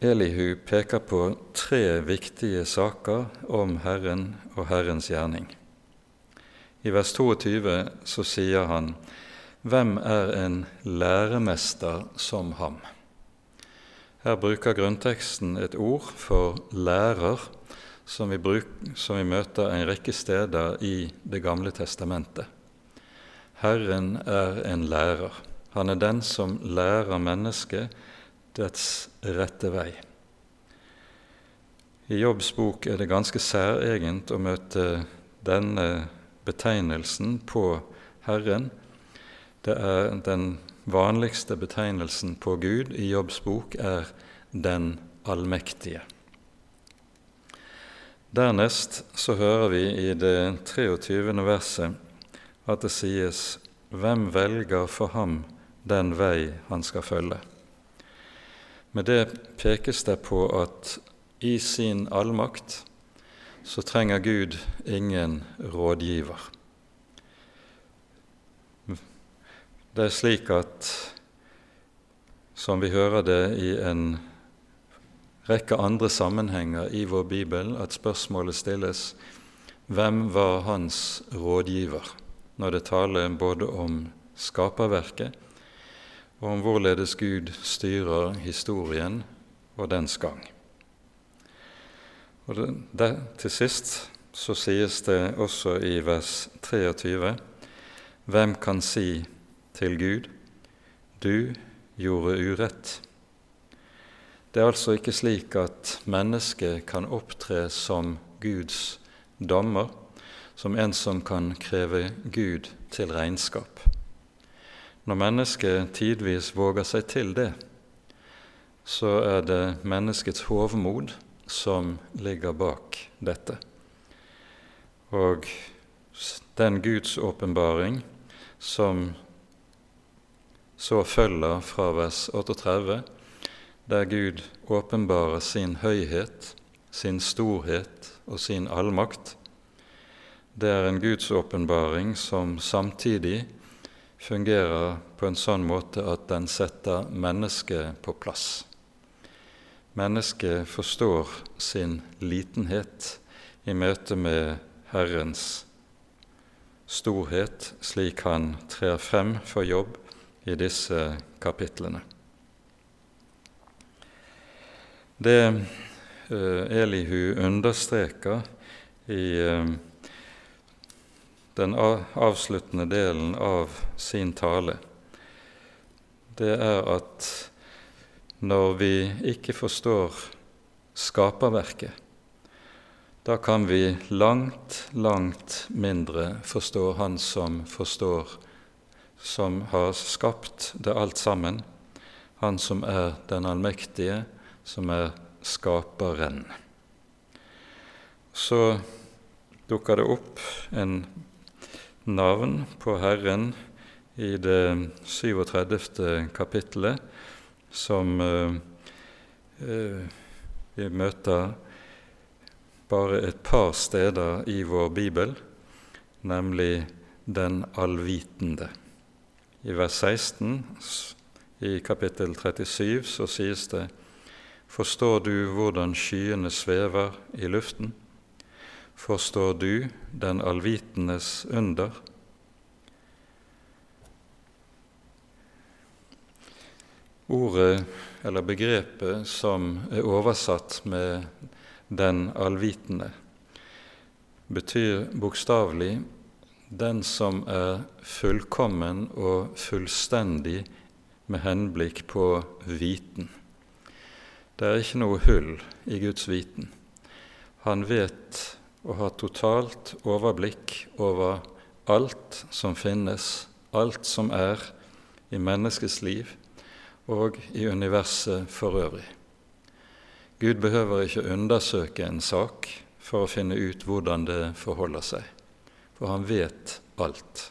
Elihu 0.00 0.56
peker 0.56 1.02
på 1.04 1.20
tre 1.52 2.00
viktige 2.06 2.64
saker 2.64 3.26
om 3.44 3.76
Herren 3.84 4.24
og 4.56 4.70
Herrens 4.72 5.10
gjerning. 5.12 5.50
I 6.82 6.90
vers 6.90 7.12
22 7.14 7.76
så 8.08 8.24
sier 8.26 8.66
han 8.72 8.94
hvem 9.62 9.98
er 10.00 10.32
en 10.40 10.56
læremester 10.82 12.06
som 12.16 12.56
ham? 12.58 12.80
Her 14.24 14.40
bruker 14.40 14.74
grunnteksten 14.74 15.58
et 15.58 15.76
ord 15.76 16.08
for 16.16 16.56
lærer, 16.72 17.38
som 18.12 18.28
vi, 18.28 18.38
bruk, 18.38 18.68
som 18.94 19.16
vi 19.16 19.24
møter 19.24 19.72
en 19.72 19.86
rekke 19.88 20.12
steder 20.12 20.76
i 20.84 21.08
Det 21.24 21.40
gamle 21.40 21.72
testamentet. 21.72 22.44
Herren 23.62 24.18
er 24.26 24.60
en 24.68 24.84
lærer. 24.90 25.32
Han 25.72 25.88
er 25.88 26.00
den 26.00 26.20
som 26.20 26.58
lærer 26.60 27.22
mennesket 27.22 27.94
dets 28.58 29.08
rette 29.24 29.70
vei. 29.72 29.88
I 32.12 32.20
Jobbs 32.20 32.52
bok 32.52 32.86
er 32.90 33.00
det 33.00 33.08
ganske 33.08 33.40
særegent 33.40 34.34
å 34.34 34.40
møte 34.42 35.06
denne 35.46 36.08
betegnelsen 36.44 37.38
på 37.48 37.80
Herren. 38.28 38.68
Det 39.64 39.78
er 39.78 40.12
Den 40.20 40.58
vanligste 40.84 41.56
betegnelsen 41.56 42.36
på 42.36 42.58
Gud 42.60 42.92
i 42.92 43.08
Jobbs 43.08 43.40
bok 43.40 43.78
er 43.80 44.10
Den 44.52 44.98
allmektige. 45.24 46.02
Dernest 48.32 49.02
så 49.12 49.34
hører 49.36 49.68
vi 49.68 49.80
i 50.08 50.12
det 50.16 50.64
23. 50.64 51.34
verset 51.44 51.98
at 52.64 52.80
det 52.80 52.88
sies 52.88 53.58
Hvem 53.92 54.30
velger 54.32 54.86
for 54.88 55.12
ham 55.12 55.42
den 55.84 56.14
vei 56.16 56.54
han 56.70 56.80
skal 56.80 57.04
følge? 57.04 57.36
Med 58.96 59.04
det 59.04 59.34
pekes 59.60 60.00
det 60.08 60.16
på 60.24 60.46
at 60.62 60.94
i 61.44 61.58
sin 61.60 62.06
allmakt 62.08 62.86
så 63.68 63.84
trenger 63.84 64.24
Gud 64.24 64.56
ingen 64.88 65.42
rådgiver. 65.60 66.48
Det 69.92 70.08
er 70.08 70.18
slik 70.22 70.48
at, 70.48 70.88
som 72.56 72.80
vi 72.80 72.94
hører 72.96 73.28
det 73.28 73.42
i 73.60 73.76
en 73.76 74.14
rekke 75.48 75.76
andre 75.76 76.08
sammenhenger 76.10 76.92
i 76.94 77.04
vår 77.04 77.24
bibel, 77.24 77.76
at 77.82 77.94
spørsmålet 77.96 78.54
stilles 78.54 79.12
hvem 79.86 80.28
var 80.34 80.62
hans 80.68 81.22
rådgiver, 81.34 82.06
når 82.56 82.70
det 82.70 82.84
taler 82.88 83.28
både 83.38 83.66
om 83.66 84.04
skaperverket 84.38 85.34
og 86.42 86.48
om 86.56 86.62
hvorledes 86.64 87.14
Gud 87.18 87.52
styrer 87.62 88.34
historien 88.42 89.22
og 89.76 89.90
dens 89.90 90.18
gang. 90.18 90.40
Og 92.46 92.56
det, 92.98 93.12
Til 93.38 93.50
sist 93.50 94.10
så 94.32 94.54
sies 94.54 95.02
det 95.06 95.34
også 95.36 95.76
i 95.78 96.00
vers 96.00 96.48
23.: 96.62 97.36
Hvem 98.24 98.54
kan 98.54 98.80
si 98.80 99.24
til 99.74 99.98
Gud, 99.98 100.28
du 101.22 101.54
gjorde 101.96 102.52
urett? 102.52 103.02
Det 104.52 104.60
er 104.60 104.68
altså 104.68 104.92
ikke 104.92 105.12
slik 105.16 105.54
at 105.56 105.94
mennesket 106.04 106.82
kan 106.84 107.06
opptre 107.08 107.70
som 107.72 108.18
Guds 108.40 109.00
dommer, 109.40 109.88
som 110.54 110.76
en 110.76 110.92
som 110.92 111.22
kan 111.24 111.54
kreve 111.56 112.10
Gud 112.28 112.68
til 112.92 113.14
regnskap. 113.16 113.80
Når 115.08 115.16
mennesket 115.16 115.94
tidvis 115.96 116.50
våger 116.52 116.84
seg 116.84 117.06
til 117.08 117.32
det, 117.32 117.46
så 118.84 119.14
er 119.24 119.40
det 119.48 119.62
menneskets 119.88 120.44
hovmod 120.50 121.14
som 121.48 121.96
ligger 122.12 122.52
bak 122.52 122.98
dette. 123.24 123.56
Og 125.16 125.48
den 126.60 126.82
Guds 126.84 127.16
åpenbaring 127.18 128.02
som 128.58 129.14
så 130.76 131.00
følger 131.08 131.64
fra 131.64 131.88
vers 131.96 132.28
38, 132.34 133.00
der 133.90 134.04
Gud 134.04 134.42
åpenbarer 134.66 135.40
sin 135.40 135.76
høyhet, 135.82 136.54
sin 136.90 137.20
storhet 137.20 138.12
og 138.26 138.40
sin 138.40 138.68
allmakt, 138.68 139.36
det 140.54 140.68
er 140.68 140.86
en 140.88 141.00
Guds 141.00 141.30
åpenbaring 141.30 142.12
som 142.16 142.58
samtidig 142.58 143.46
fungerer 144.20 144.98
på 145.16 145.26
en 145.26 145.38
sånn 145.38 145.64
måte 145.64 146.04
at 146.04 146.28
den 146.28 146.44
setter 146.50 147.08
mennesket 147.08 148.02
på 148.04 148.12
plass. 148.12 148.66
Mennesket 149.96 150.68
forstår 150.68 151.32
sin 151.56 152.00
litenhet 152.20 153.16
i 153.64 153.74
møte 153.74 154.16
med 154.16 154.60
Herrens 154.92 155.64
storhet, 156.86 157.72
slik 157.80 158.24
han 158.28 158.54
trer 158.68 159.00
frem 159.00 159.38
for 159.48 159.64
jobb 159.64 159.96
i 160.44 160.56
disse 160.60 161.14
kapitlene. 161.40 162.04
Det 165.22 165.54
uh, 166.30 166.62
Elihu 166.82 167.34
understreker 167.38 168.40
i 169.06 169.42
uh, 169.42 169.68
den 171.54 171.74
avsluttende 172.14 172.88
delen 172.90 173.34
av 173.34 173.70
sin 173.96 174.32
tale, 174.32 174.80
det 176.34 176.56
er 176.56 176.82
at 176.96 177.28
når 178.42 178.74
vi 178.82 178.92
ikke 179.34 179.54
forstår 179.54 180.18
skaperverket, 180.98 181.94
da 183.22 183.38
kan 183.38 183.68
vi 183.70 183.94
langt, 184.10 184.88
langt 184.90 185.68
mindre 185.70 186.40
forstå 186.42 186.92
Han 186.98 187.18
som 187.22 187.62
forstår, 187.70 188.26
som 189.18 189.62
har 189.70 189.92
skapt 189.94 190.72
det 190.74 190.98
alt 190.98 191.16
sammen, 191.16 191.62
Han 192.42 192.58
som 192.58 192.82
er 192.82 193.20
den 193.30 193.46
allmektige, 193.46 194.24
som 194.64 194.90
er 194.90 195.10
skaperen. 195.42 196.44
Så 198.32 198.78
dukker 199.68 200.00
det 200.00 200.06
opp 200.08 200.40
en 200.70 201.02
navn 202.04 202.62
på 202.82 202.96
Herren 203.02 203.52
i 204.16 204.36
det 204.36 204.88
37. 205.04 206.28
kapittelet, 206.34 207.00
som 207.70 208.20
eh, 208.20 208.56
eh, 209.64 210.02
vi 210.74 210.88
møter 210.88 211.54
bare 212.92 213.22
et 213.28 213.40
par 213.44 213.72
steder 213.76 214.44
i 214.48 214.62
vår 214.68 214.92
bibel, 214.92 215.34
nemlig 216.28 216.84
den 217.24 217.62
allvitende. 217.76 218.68
I 219.62 219.72
vers 219.78 220.00
16 220.02 220.60
i 221.62 221.78
kapittel 221.84 222.34
37 222.36 223.02
så 223.06 223.28
sies 223.30 223.68
det:" 223.72 223.88
Forstår 224.72 225.20
du 225.20 225.34
hvordan 225.52 225.92
skyene 225.92 226.50
svever 226.50 227.12
i 227.36 227.50
luften? 227.50 227.92
forstår 229.02 229.54
du 229.54 229.88
den 230.12 230.40
allvitendes 230.40 231.46
under? 231.50 231.90
Ordet 237.26 237.84
eller 238.22 238.42
begrepet 238.42 239.26
som 239.26 239.80
er 239.90 240.06
oversatt 240.06 240.82
med 240.84 241.26
'den 241.88 242.30
allvitende', 242.34 243.10
betyr 244.48 245.10
bokstavelig 245.12 246.02
'den 246.70 247.02
som 247.02 247.44
er 247.48 247.82
fullkommen 248.02 249.10
og 249.14 249.56
fullstendig 249.56 250.66
med 251.26 251.40
henblikk 251.40 252.06
på 252.06 252.44
viten'. 252.66 253.41
Det 254.56 254.68
er 254.68 254.82
ikke 254.82 255.00
noe 255.00 255.20
hull 255.24 255.54
i 255.86 255.98
Guds 256.02 256.28
viten. 256.28 256.68
Han 257.64 257.86
vet 257.88 258.42
og 258.82 258.98
har 258.98 259.16
totalt 259.18 259.94
overblikk 260.02 260.74
over 260.98 261.40
alt 261.90 262.44
som 262.50 262.74
finnes, 262.78 263.46
alt 263.72 264.06
som 264.06 264.30
er 264.34 264.60
i 265.32 265.40
menneskets 265.40 266.02
liv 266.02 266.34
og 267.10 267.38
i 267.54 267.66
universet 267.66 268.50
for 268.50 268.76
øvrig. 268.78 269.06
Gud 270.42 270.54
behøver 270.54 271.06
ikke 271.06 271.26
undersøke 271.32 272.04
en 272.06 272.20
sak 272.20 272.68
for 272.98 273.24
å 273.24 273.30
finne 273.30 273.54
ut 273.58 273.84
hvordan 273.86 274.26
det 274.26 274.40
forholder 274.58 275.04
seg, 275.06 275.26
for 275.98 276.10
han 276.10 276.26
vet 276.26 276.80
alt. 277.02 277.48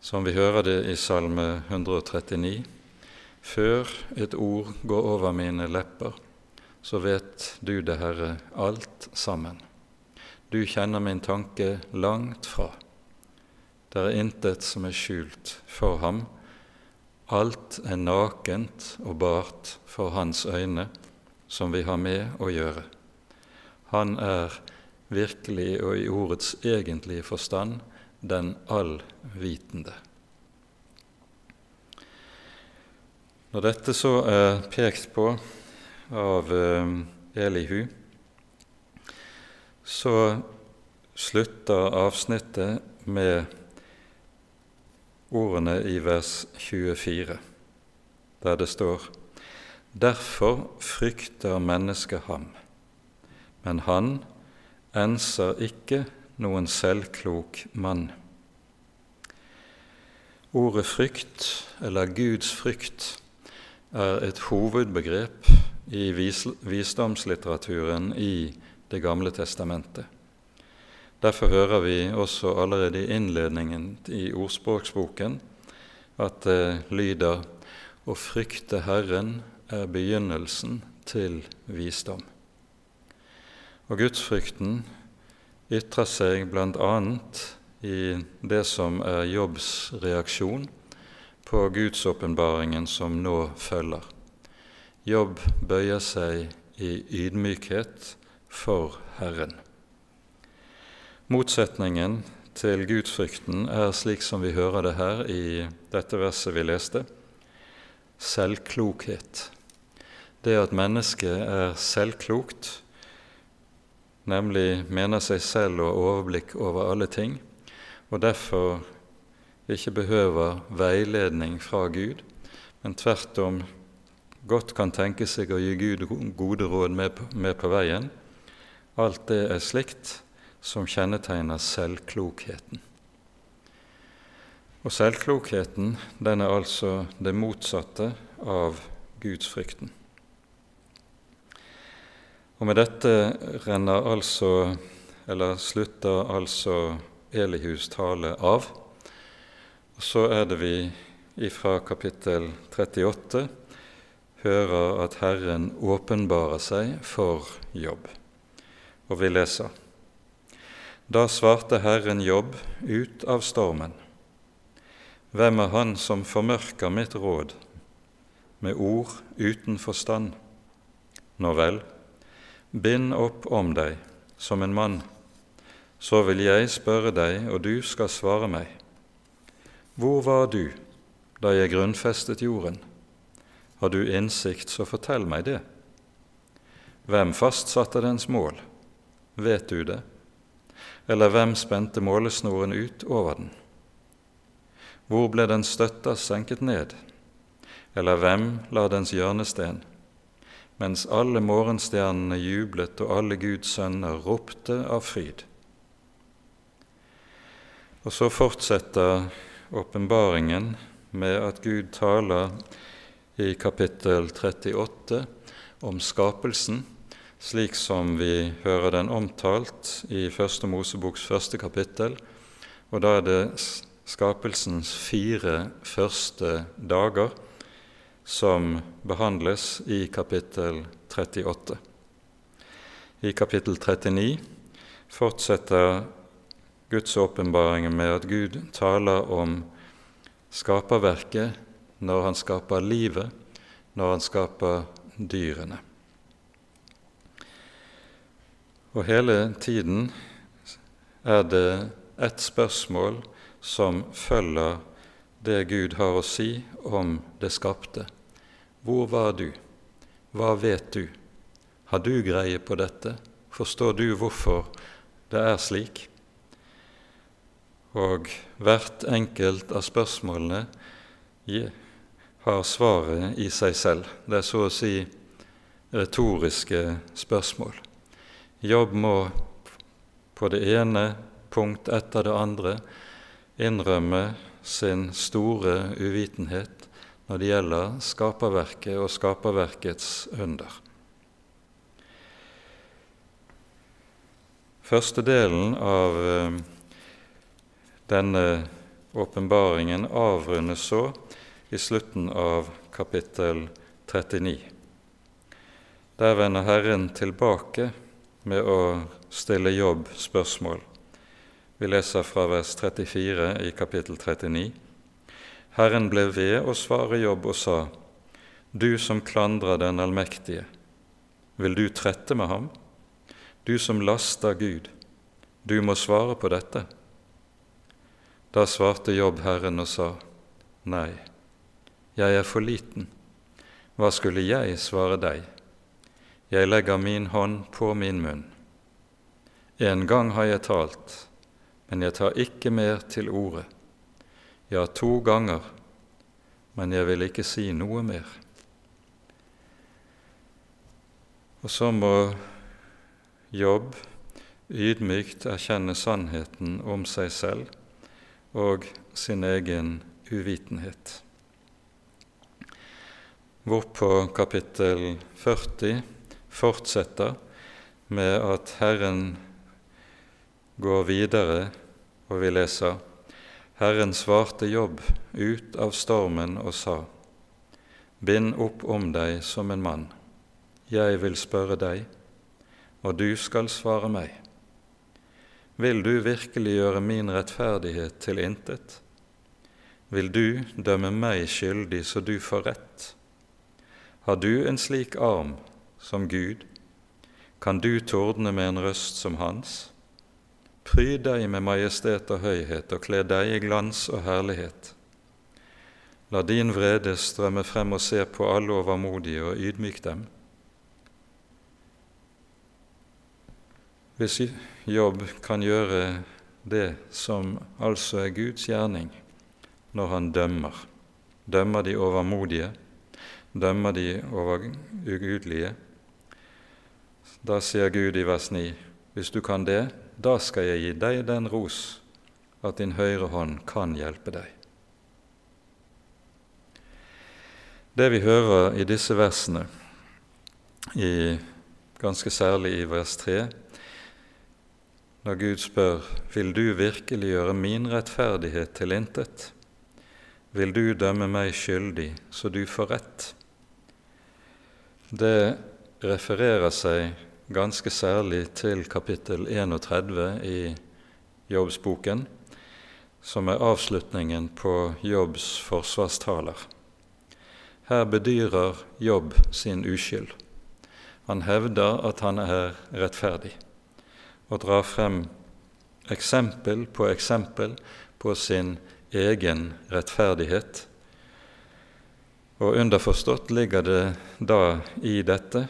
Som 0.00 0.24
vi 0.24 0.36
hører 0.36 0.64
det 0.64 0.78
i 0.88 0.96
Salme 0.96 1.62
139.: 1.68 2.79
Før 3.40 3.88
et 4.16 4.34
ord 4.34 4.74
går 4.84 5.08
over 5.14 5.32
mine 5.32 5.66
lepper, 5.68 6.12
så 6.82 7.00
vet 7.00 7.56
du 7.60 7.80
det, 7.82 7.98
Herre, 8.00 8.36
alt 8.54 9.08
sammen. 9.12 9.60
Du 10.50 10.62
kjenner 10.66 11.00
min 11.00 11.20
tanke 11.22 11.78
langt 11.92 12.48
fra. 12.48 12.70
Det 13.90 14.02
er 14.02 14.20
intet 14.20 14.64
som 14.66 14.86
er 14.86 14.94
skjult 14.94 15.56
for 15.70 16.00
ham. 16.02 16.24
Alt 17.30 17.78
er 17.84 17.98
nakent 17.98 18.96
og 19.04 19.20
bart 19.22 19.76
for 19.86 20.10
hans 20.14 20.44
øyne, 20.46 20.88
som 21.46 21.74
vi 21.74 21.84
har 21.86 21.98
med 21.98 22.42
å 22.42 22.50
gjøre. 22.50 22.84
Han 23.90 24.16
er 24.22 24.54
virkelig 25.10 25.80
og 25.82 25.98
i 25.98 26.06
ordets 26.10 26.54
egentlige 26.66 27.26
forstand 27.26 27.80
den 28.22 28.54
allvitende. 28.70 29.94
Når 33.50 33.64
dette 33.64 33.92
så 33.98 34.10
er 34.30 34.60
pekt 34.70 35.08
på 35.10 35.24
av 36.14 36.50
eh, 36.54 36.90
Elihu, 37.34 37.80
så 39.82 40.12
slutter 41.18 41.96
avsnittet 41.98 43.08
med 43.10 43.50
ordene 45.34 45.80
i 45.82 45.96
vers 45.98 46.44
24, 46.62 47.40
der 48.46 48.60
det 48.60 48.68
står 48.70 49.08
Derfor 49.98 50.68
frykter 50.78 51.58
mennesket 51.58 52.28
ham, 52.30 52.52
men 53.64 53.82
han 53.88 54.12
enser 54.94 55.58
ikke 55.58 56.04
noen 56.38 56.70
selvklok 56.70 57.64
mann. 57.74 58.12
Ordet 60.54 60.86
frykt, 60.86 61.48
eller 61.82 62.14
Guds 62.14 62.54
frykt, 62.54 63.16
er 63.90 64.22
et 64.22 64.38
hovedbegrep 64.50 65.50
i 65.90 66.10
visdomslitteraturen 66.14 68.12
i 68.16 68.54
det 68.90 69.02
gamle 69.02 69.32
testamentet. 69.34 70.06
Derfor 71.20 71.50
hører 71.52 71.80
vi 71.84 71.96
også 72.14 72.54
allerede 72.62 73.02
i 73.02 73.12
innledningen 73.12 73.98
i 74.08 74.30
ordspråksboken 74.32 75.40
at 76.20 76.38
det 76.46 76.92
lyder 76.92 77.42
å 78.08 78.16
frykte 78.16 78.80
Herren 78.86 79.42
er 79.68 79.90
begynnelsen 79.90 80.80
til 81.04 81.42
visdom. 81.66 82.22
Og 83.90 84.00
gudsfrykten 84.00 84.80
ytrer 85.70 86.08
seg 86.08 86.48
bl.a. 86.50 86.94
i 87.82 88.00
det 88.42 88.64
som 88.66 89.00
er 89.04 89.26
Jobbs 89.28 89.90
reaksjon 90.02 90.68
på 91.50 91.68
gudsåpenbaringen 91.74 92.86
som 92.86 93.16
nå 93.24 93.50
følger. 93.58 94.04
Jobb 95.02 95.40
bøyer 95.66 95.98
seg 95.98 96.52
i 96.78 96.92
ydmykhet 97.24 98.12
for 98.46 99.00
Herren. 99.18 99.56
Motsetningen 101.26 102.20
til 102.54 102.84
gudsfrykten 102.86 103.66
er 103.66 103.90
slik 103.94 104.22
som 104.22 104.44
vi 104.46 104.54
hører 104.54 104.86
det 104.86 104.94
her 105.00 105.24
i 105.26 105.42
dette 105.90 106.20
verset 106.22 106.54
vi 106.54 106.66
leste 106.66 107.02
selvklokhet. 108.20 109.48
Det 110.44 110.56
at 110.56 110.72
mennesket 110.76 111.42
er 111.42 111.74
selvklokt, 111.80 112.82
nemlig 114.28 114.84
mener 114.92 115.22
seg 115.24 115.42
selv 115.44 115.82
å 115.84 115.90
overblikk 116.04 116.54
over 116.60 116.92
alle 116.92 117.08
ting, 117.10 117.38
og 118.12 118.22
derfor 118.22 118.84
ikke 119.74 119.96
behøver 120.00 120.62
veiledning 120.70 121.58
fra 121.62 121.86
Gud, 121.92 122.22
men 122.82 122.94
tvert 122.94 123.38
om 123.38 123.62
godt 124.48 124.74
kan 124.74 124.92
tenke 124.94 125.26
seg 125.28 125.52
å 125.52 125.60
gi 125.60 125.76
Gud 125.78 126.06
gode 126.36 126.66
råd 126.70 126.96
med 126.96 127.20
med 127.34 127.58
på 127.60 127.68
veien, 127.72 128.10
Alt 129.00 129.28
det 129.30 129.46
er 129.48 129.62
slikt 129.62 130.18
som 130.60 130.84
kjennetegner 130.84 131.60
selvklokheten. 131.62 132.82
Og 134.84 134.92
selvklokheten 134.92 135.94
den 136.18 136.42
er 136.44 136.52
altså 136.52 137.06
det 137.22 137.32
motsatte 137.36 138.10
av 138.44 138.82
gudsfrykten. 139.22 139.92
Og 142.60 142.68
med 142.68 142.76
dette 142.76 143.14
renner 143.64 144.04
altså, 144.10 144.74
eller 145.30 145.56
slutter 145.56 146.34
altså 146.34 146.76
Elihus 147.32 147.88
tale 147.92 148.34
av. 148.36 148.68
Og 150.00 150.06
så 150.06 150.22
er 150.32 150.46
det 150.48 150.56
vi 150.62 150.74
ifra 151.44 151.74
kapittel 151.84 152.48
38 152.72 153.44
hører 154.46 155.04
at 155.04 155.18
Herren 155.20 155.74
åpenbarer 155.76 156.62
seg 156.64 156.96
for 157.04 157.52
jobb 157.76 158.08
og 159.10 159.18
vi 159.18 159.28
leser 159.28 159.68
Da 161.10 161.26
svarte 161.28 161.82
Herren 161.82 162.22
Jobb 162.22 162.54
ut 162.86 163.24
av 163.26 163.42
stormen. 163.42 163.92
Hvem 165.34 165.62
er 165.64 165.72
han 165.74 165.96
som 165.98 166.22
formørker 166.24 166.92
mitt 166.94 167.16
råd 167.18 167.56
med 168.62 168.78
ord 168.78 169.16
uten 169.36 169.78
forstand? 169.82 170.32
Nå 171.42 171.54
vel, 171.58 171.80
bind 172.70 173.12
opp 173.12 173.50
om 173.50 173.74
deg 173.74 173.98
som 174.38 174.62
en 174.62 174.74
mann, 174.74 175.00
så 175.98 176.22
vil 176.30 176.46
jeg 176.46 176.70
spørre 176.70 177.10
deg, 177.12 177.50
og 177.50 177.64
du 177.66 177.82
skal 177.82 178.08
svare 178.08 178.48
meg. 178.48 178.79
Hvor 180.00 180.22
var 180.24 180.46
du 180.48 180.70
da 181.44 181.50
jeg 181.52 181.74
grunnfestet 181.74 182.40
jorden? 182.40 182.78
Har 183.82 183.90
du 183.92 184.00
innsikt, 184.00 184.70
så 184.72 184.86
fortell 184.88 185.26
meg 185.28 185.44
det. 185.44 185.58
Hvem 187.04 187.34
fastsatte 187.36 188.00
dens 188.00 188.24
mål? 188.32 188.56
Vet 189.36 189.68
du 189.68 189.82
det? 189.84 189.98
Eller 191.04 191.28
hvem 191.34 191.52
spente 191.58 192.00
målesnoren 192.00 192.72
ut 192.72 193.04
over 193.04 193.36
den? 193.42 193.50
Hvor 195.10 195.28
ble 195.28 195.44
den 195.50 195.66
støtta 195.68 196.16
senket 196.16 196.64
ned? 196.64 196.96
Eller 197.92 198.16
hvem 198.22 198.48
la 198.72 198.86
dens 198.88 199.12
hjørnesten? 199.12 199.82
Mens 200.80 201.04
alle 201.12 201.44
morgenstjernene 201.44 202.40
jublet 202.40 203.04
og 203.04 203.18
alle 203.18 203.36
Guds 203.36 203.76
sønner 203.76 204.16
ropte 204.24 204.80
av 204.88 205.04
fryd. 205.04 205.44
Og 208.08 208.16
så 208.16 208.32
fortsetter 208.32 209.28
åpenbaringen 209.72 210.76
med 211.10 211.36
at 211.42 211.60
Gud 211.62 211.92
taler 211.94 212.50
i 213.40 213.54
kapittel 213.54 214.30
38 214.30 215.24
om 215.80 216.00
skapelsen 216.00 216.84
slik 217.40 217.74
som 217.74 218.18
vi 218.20 218.52
hører 218.64 218.92
den 218.98 219.08
omtalt 219.08 220.04
i 220.12 220.28
Første 220.32 220.68
Moseboks 220.68 221.24
første 221.24 221.58
kapittel. 221.58 222.18
Og 222.92 223.00
da 223.00 223.16
er 223.18 223.24
det 223.24 223.42
skapelsens 224.04 224.92
fire 224.92 225.70
første 225.86 226.66
dager 226.76 227.32
som 228.24 228.76
behandles 229.08 229.80
i 229.88 230.04
kapittel 230.12 230.84
38. 231.08 231.78
I 233.24 233.32
kapittel 233.32 233.80
39 233.80 234.36
fortsetter 235.10 236.04
Guds 236.90 237.16
åpenbaringer 237.16 237.90
med 237.90 238.14
at 238.16 238.24
Gud 238.26 238.56
taler 238.74 239.28
om 239.30 239.60
skaperverket 240.50 241.54
når 242.02 242.24
han 242.24 242.38
skaper 242.38 242.82
livet, 242.82 243.30
når 243.94 244.16
han 244.16 244.24
skaper 244.24 244.82
dyrene. 245.14 245.78
Og 248.90 249.06
hele 249.06 249.54
tiden 249.62 250.10
er 251.22 251.46
det 251.46 251.90
ett 252.18 252.42
spørsmål 252.42 253.22
som 253.62 254.02
følger 254.10 254.80
det 255.46 255.62
Gud 255.70 255.94
har 256.00 256.18
å 256.18 256.26
si 256.26 256.64
om 256.82 257.20
det 257.38 257.52
skapte. 257.54 258.08
Hvor 258.82 259.06
var 259.14 259.36
du? 259.38 259.52
Hva 260.34 260.56
vet 260.58 260.90
du? 260.92 261.06
Har 261.94 262.02
du 262.02 262.16
greie 262.26 262.58
på 262.58 262.74
dette? 262.74 263.14
Forstår 263.54 263.94
du 263.94 264.08
hvorfor 264.18 264.66
det 265.30 265.40
er 265.54 265.60
slik? 265.62 266.08
Og 267.98 268.28
hvert 268.62 269.04
enkelt 269.10 269.72
av 269.74 269.82
spørsmålene 269.82 270.64
har 272.44 272.62
svaret 272.62 273.38
i 273.42 273.48
seg 273.50 273.74
selv. 273.74 274.10
Det 274.26 274.38
er 274.38 274.46
så 274.46 274.66
å 274.68 274.72
si 274.72 275.00
retoriske 275.90 276.82
spørsmål. 277.18 277.74
Jobb 278.62 278.94
må 278.94 279.14
på 280.38 280.48
det 280.52 280.62
ene 280.70 281.04
punkt 281.50 281.90
etter 281.90 282.28
det 282.28 282.36
andre 282.36 282.76
innrømme 283.60 284.22
sin 284.62 285.08
store 285.16 285.96
uvitenhet 285.98 286.86
når 287.26 287.40
det 287.40 287.50
gjelder 287.50 287.98
skaperverket 288.04 289.00
og 289.00 289.10
skaperverkets 289.10 290.28
under. 290.38 290.70
Første 294.90 295.22
delen 295.22 295.76
av 295.78 296.16
eh, 296.18 296.56
denne 298.10 298.62
åpenbaringen 299.12 300.06
avrundes 300.06 300.80
så 300.80 301.12
i 301.68 301.78
slutten 301.78 302.28
av 302.28 302.68
kapittel 302.90 303.68
39. 304.12 304.58
Der 306.18 306.34
vender 306.34 306.66
Herren 306.66 307.08
tilbake 307.14 307.90
med 308.42 308.66
å 308.66 308.80
stille 309.30 309.70
Jobb 309.70 310.10
spørsmål. 310.18 310.82
Vi 311.78 311.88
leser 311.88 312.26
fra 312.26 312.48
vers 312.50 312.74
34 312.76 313.54
i 313.62 313.70
kapittel 313.78 314.18
39. 314.18 314.66
Herren 315.78 316.10
ble 316.10 316.26
ved 316.34 316.66
å 316.66 316.74
svare 316.74 317.22
Jobb 317.22 317.46
og 317.46 317.56
sa:" 317.56 317.78
Du 318.72 318.98
som 318.98 319.20
klandrer 319.20 319.78
Den 319.78 320.00
allmektige, 320.00 320.64
vil 321.56 321.74
du 321.74 321.88
trette 321.88 322.34
med 322.34 322.48
ham? 322.48 322.70
Du 323.64 323.78
som 323.78 324.00
laster 324.00 324.54
Gud, 324.54 324.90
du 325.62 325.82
må 325.82 325.94
svare 325.94 326.34
på 326.34 326.48
dette. 326.48 326.86
Da 328.50 328.66
svarte 328.66 329.12
Jobb 329.14 329.44
Herren 329.44 329.78
og 329.78 329.86
sa, 329.86 330.08
Nei, 330.90 331.12
jeg 332.18 332.34
er 332.34 332.42
for 332.42 332.64
liten. 332.66 333.06
Hva 333.94 334.10
skulle 334.10 334.42
jeg 334.42 334.74
svare 334.82 335.20
deg? 335.22 335.44
Jeg 336.50 336.66
legger 336.66 336.98
min 336.98 337.28
hånd 337.30 337.68
på 337.70 337.92
min 337.94 338.18
munn. 338.24 338.42
En 339.78 340.02
gang 340.10 340.34
har 340.34 340.50
jeg 340.50 340.64
talt, 340.66 341.14
men 341.86 342.02
jeg 342.02 342.18
tar 342.18 342.42
ikke 342.42 342.74
mer 342.74 343.06
til 343.06 343.30
orde. 343.30 343.68
Ja, 344.66 344.82
to 344.86 345.20
ganger, 345.22 345.62
men 346.74 346.90
jeg 346.90 347.06
vil 347.06 347.28
ikke 347.30 347.46
si 347.46 347.70
noe 347.70 348.02
mer. 348.02 348.26
Og 351.62 351.70
så 351.70 351.94
må 351.94 352.32
Jobb 353.54 353.94
ydmykt 354.70 355.46
erkjenne 355.46 355.94
sannheten 355.94 356.80
om 356.82 357.06
seg 357.06 357.30
selv 357.30 357.79
og 358.52 358.86
sin 359.14 359.44
egen 359.44 360.00
uvitenhet. 360.30 361.22
Hvorpå 363.62 364.26
kapittel 364.34 365.18
40 365.36 366.02
fortsetter 366.48 367.36
med 368.08 368.40
at 368.42 368.74
Herren 368.80 369.36
går 370.80 371.04
videre, 371.06 371.70
og 372.28 372.40
vi 372.42 372.50
leser 372.50 372.98
Herren 373.80 374.14
svarte 374.16 374.66
Jobb 374.66 375.00
ut 375.32 375.76
av 375.76 375.94
stormen 375.96 376.58
og 376.58 376.74
sa:" 376.74 377.04
Bind 378.20 378.54
opp 378.60 378.82
om 378.84 379.12
deg 379.12 379.42
som 379.42 379.70
en 379.70 379.82
mann. 379.82 380.02
Jeg 380.90 381.20
vil 381.22 381.36
spørre 381.36 381.76
deg, 381.80 382.04
og 383.02 383.16
du 383.16 383.36
skal 383.36 383.68
svare 383.72 384.10
meg. 384.12 384.34
Vil 385.80 386.02
du 386.04 386.18
virkelig 386.20 386.74
gjøre 386.76 387.00
min 387.00 387.30
rettferdighet 387.32 388.18
til 388.20 388.40
intet? 388.42 388.98
Vil 390.12 390.26
du 390.28 390.60
dømme 390.76 391.08
meg 391.14 391.46
skyldig 391.48 392.02
så 392.04 392.20
du 392.20 392.34
får 392.42 392.66
rett? 392.66 393.04
Har 394.26 394.36
du 394.42 394.66
en 394.68 394.76
slik 394.76 395.16
arm 395.16 395.54
som 395.96 396.26
Gud? 396.28 396.66
Kan 397.64 397.80
du 397.80 397.94
tordne 398.00 398.52
med 398.52 398.74
en 398.74 398.82
røst 398.84 399.22
som 399.22 399.38
hans? 399.40 399.78
Pryd 400.84 401.24
deg 401.24 401.46
med 401.48 401.64
majestet 401.64 402.28
og 402.34 402.44
høyhet 402.44 402.92
og 402.92 403.00
kle 403.06 403.22
deg 403.24 403.54
i 403.54 403.62
glans 403.64 404.02
og 404.12 404.20
herlighet. 404.26 404.92
La 406.28 406.44
din 406.44 406.74
vrede 406.76 407.16
strømme 407.16 407.64
frem 407.64 407.96
og 407.96 408.04
se 408.04 408.26
på 408.28 408.52
alle 408.52 408.76
overmodige 408.82 409.48
og 409.48 409.56
ydmyk 409.56 410.04
dem. 410.04 410.26
Hvis 414.20 414.42
Jobb 414.84 415.22
kan 415.40 415.62
gjøre 415.64 416.20
det 416.68 416.90
som 417.08 417.54
altså 417.80 418.26
er 418.26 418.34
Guds 418.36 418.66
gjerning 418.68 419.06
når 419.96 420.10
han 420.12 420.26
dømmer, 420.36 420.74
dømmer 421.48 421.86
de 421.86 421.94
overmodige, 421.96 422.66
dømmer 423.56 423.94
de 423.96 424.20
over 424.28 424.66
ugudelige. 425.08 425.72
da 427.48 427.60
sier 427.60 427.88
Gud 427.88 428.16
i 428.16 428.22
vers 428.22 428.50
9.: 428.50 428.74
Hvis 429.14 429.30
du 429.30 429.40
kan 429.40 429.64
det, 429.64 429.88
da 430.18 430.38
skal 430.38 430.64
jeg 430.68 430.80
gi 430.80 430.92
deg 430.92 431.26
den 431.26 431.48
ros 431.48 432.02
at 432.62 432.76
din 432.76 432.92
høyre 432.92 433.26
hånd 433.32 433.64
kan 433.66 433.96
hjelpe 433.96 434.30
deg. 434.30 434.52
Det 437.96 438.10
vi 438.10 438.20
hører 438.20 438.76
i 438.76 438.84
disse 438.84 439.16
versene, 439.16 439.64
i, 440.94 441.38
ganske 441.98 442.30
særlig 442.30 442.80
i 442.80 442.84
vers 442.84 443.16
3, 443.16 443.48
når 445.20 445.36
Gud 445.36 445.60
spør 445.60 446.06
vil 446.32 446.52
du 446.56 446.62
virkelig 446.78 447.34
gjøre 447.34 447.52
min 447.56 447.88
rettferdighet 447.92 448.72
til 448.78 448.94
intet? 448.96 449.50
Vil 450.56 450.72
du 450.72 450.94
dømme 450.96 451.28
meg 451.28 451.52
skyldig 451.54 452.08
så 452.32 452.48
du 452.48 452.62
får 452.64 452.88
rett? 452.94 453.26
Det 455.12 455.58
refererer 456.06 456.72
seg 456.72 457.20
ganske 457.52 457.92
særlig 457.92 458.46
til 458.56 458.86
kapittel 458.88 459.44
31 459.44 460.26
i 460.46 460.58
Jobbsboken, 461.52 462.24
som 463.20 463.52
er 463.52 463.60
avslutningen 463.60 464.48
på 464.56 464.94
Jobbs 465.04 465.52
forsvarstaler. 465.60 466.56
Her 467.90 468.06
bedyrer 468.08 468.86
Jobb 469.02 469.34
sin 469.52 469.84
uskyld. 469.84 470.30
Han 471.28 471.42
hevder 471.44 472.06
at 472.08 472.22
han 472.24 472.40
er 472.40 472.78
rettferdig 472.94 473.58
og 474.50 474.62
drar 474.64 474.84
frem 474.86 475.22
eksempel 476.10 476.84
på 476.90 477.08
eksempel 477.08 477.76
på 478.20 478.34
sin 478.34 478.76
egen 479.14 479.72
rettferdighet. 479.90 480.86
Og 482.60 482.76
underforstått 482.76 483.50
ligger 483.54 483.86
det 483.86 484.02
da 484.38 484.80
i 485.02 485.20
dette 485.24 485.64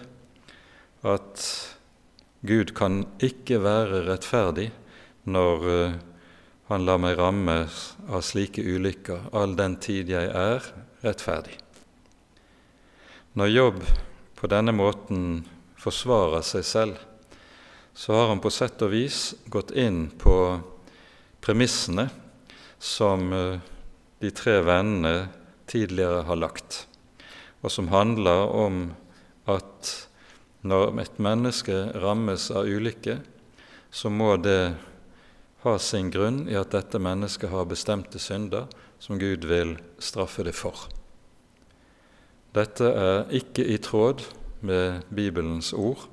at 1.07 1.45
Gud 2.41 2.73
kan 2.77 3.05
ikke 3.23 3.61
være 3.63 4.05
rettferdig 4.09 4.71
når 5.31 5.67
uh, 5.69 5.99
han 6.71 6.87
lar 6.87 7.01
meg 7.03 7.19
ramme 7.19 7.57
av 8.09 8.25
slike 8.25 8.65
ulykker 8.65 9.29
all 9.37 9.57
den 9.59 9.77
tid 9.83 10.11
jeg 10.13 10.31
er 10.33 10.65
rettferdig. 11.05 11.59
Når 13.39 13.53
Jobb 13.53 13.81
på 14.41 14.51
denne 14.51 14.75
måten 14.75 15.45
forsvarer 15.79 16.43
seg 16.47 16.67
selv, 16.67 17.10
så 17.95 18.15
har 18.15 18.29
han 18.29 18.41
på 18.41 18.51
sett 18.53 18.83
og 18.83 18.93
vis 18.95 19.35
gått 19.53 19.71
inn 19.71 20.09
på 20.19 20.35
premissene 21.41 22.09
som 22.79 23.33
eh, 23.33 23.59
de 24.21 24.31
tre 24.37 24.61
vennene 24.65 25.29
tidligere 25.71 26.25
har 26.29 26.39
lagt, 26.41 26.87
og 27.61 27.73
som 27.73 27.91
handler 27.93 28.51
om 28.53 28.79
at 29.49 29.91
når 30.61 31.01
et 31.01 31.19
menneske 31.23 31.77
rammes 32.03 32.51
av 32.53 32.69
ulykke, 32.69 33.21
så 33.91 34.11
må 34.13 34.35
det 34.37 34.75
ha 35.65 35.77
sin 35.79 36.11
grunn 36.13 36.47
i 36.49 36.57
at 36.57 36.73
dette 36.73 37.01
mennesket 37.01 37.53
har 37.53 37.69
bestemte 37.69 38.21
synder 38.21 38.69
som 39.01 39.19
Gud 39.21 39.45
vil 39.49 39.77
straffe 40.01 40.45
det 40.45 40.55
for. 40.57 40.87
Dette 42.57 42.87
er 42.93 43.29
ikke 43.37 43.65
i 43.65 43.79
tråd 43.81 44.25
med 44.67 45.05
Bibelens 45.15 45.73
ord, 45.73 46.09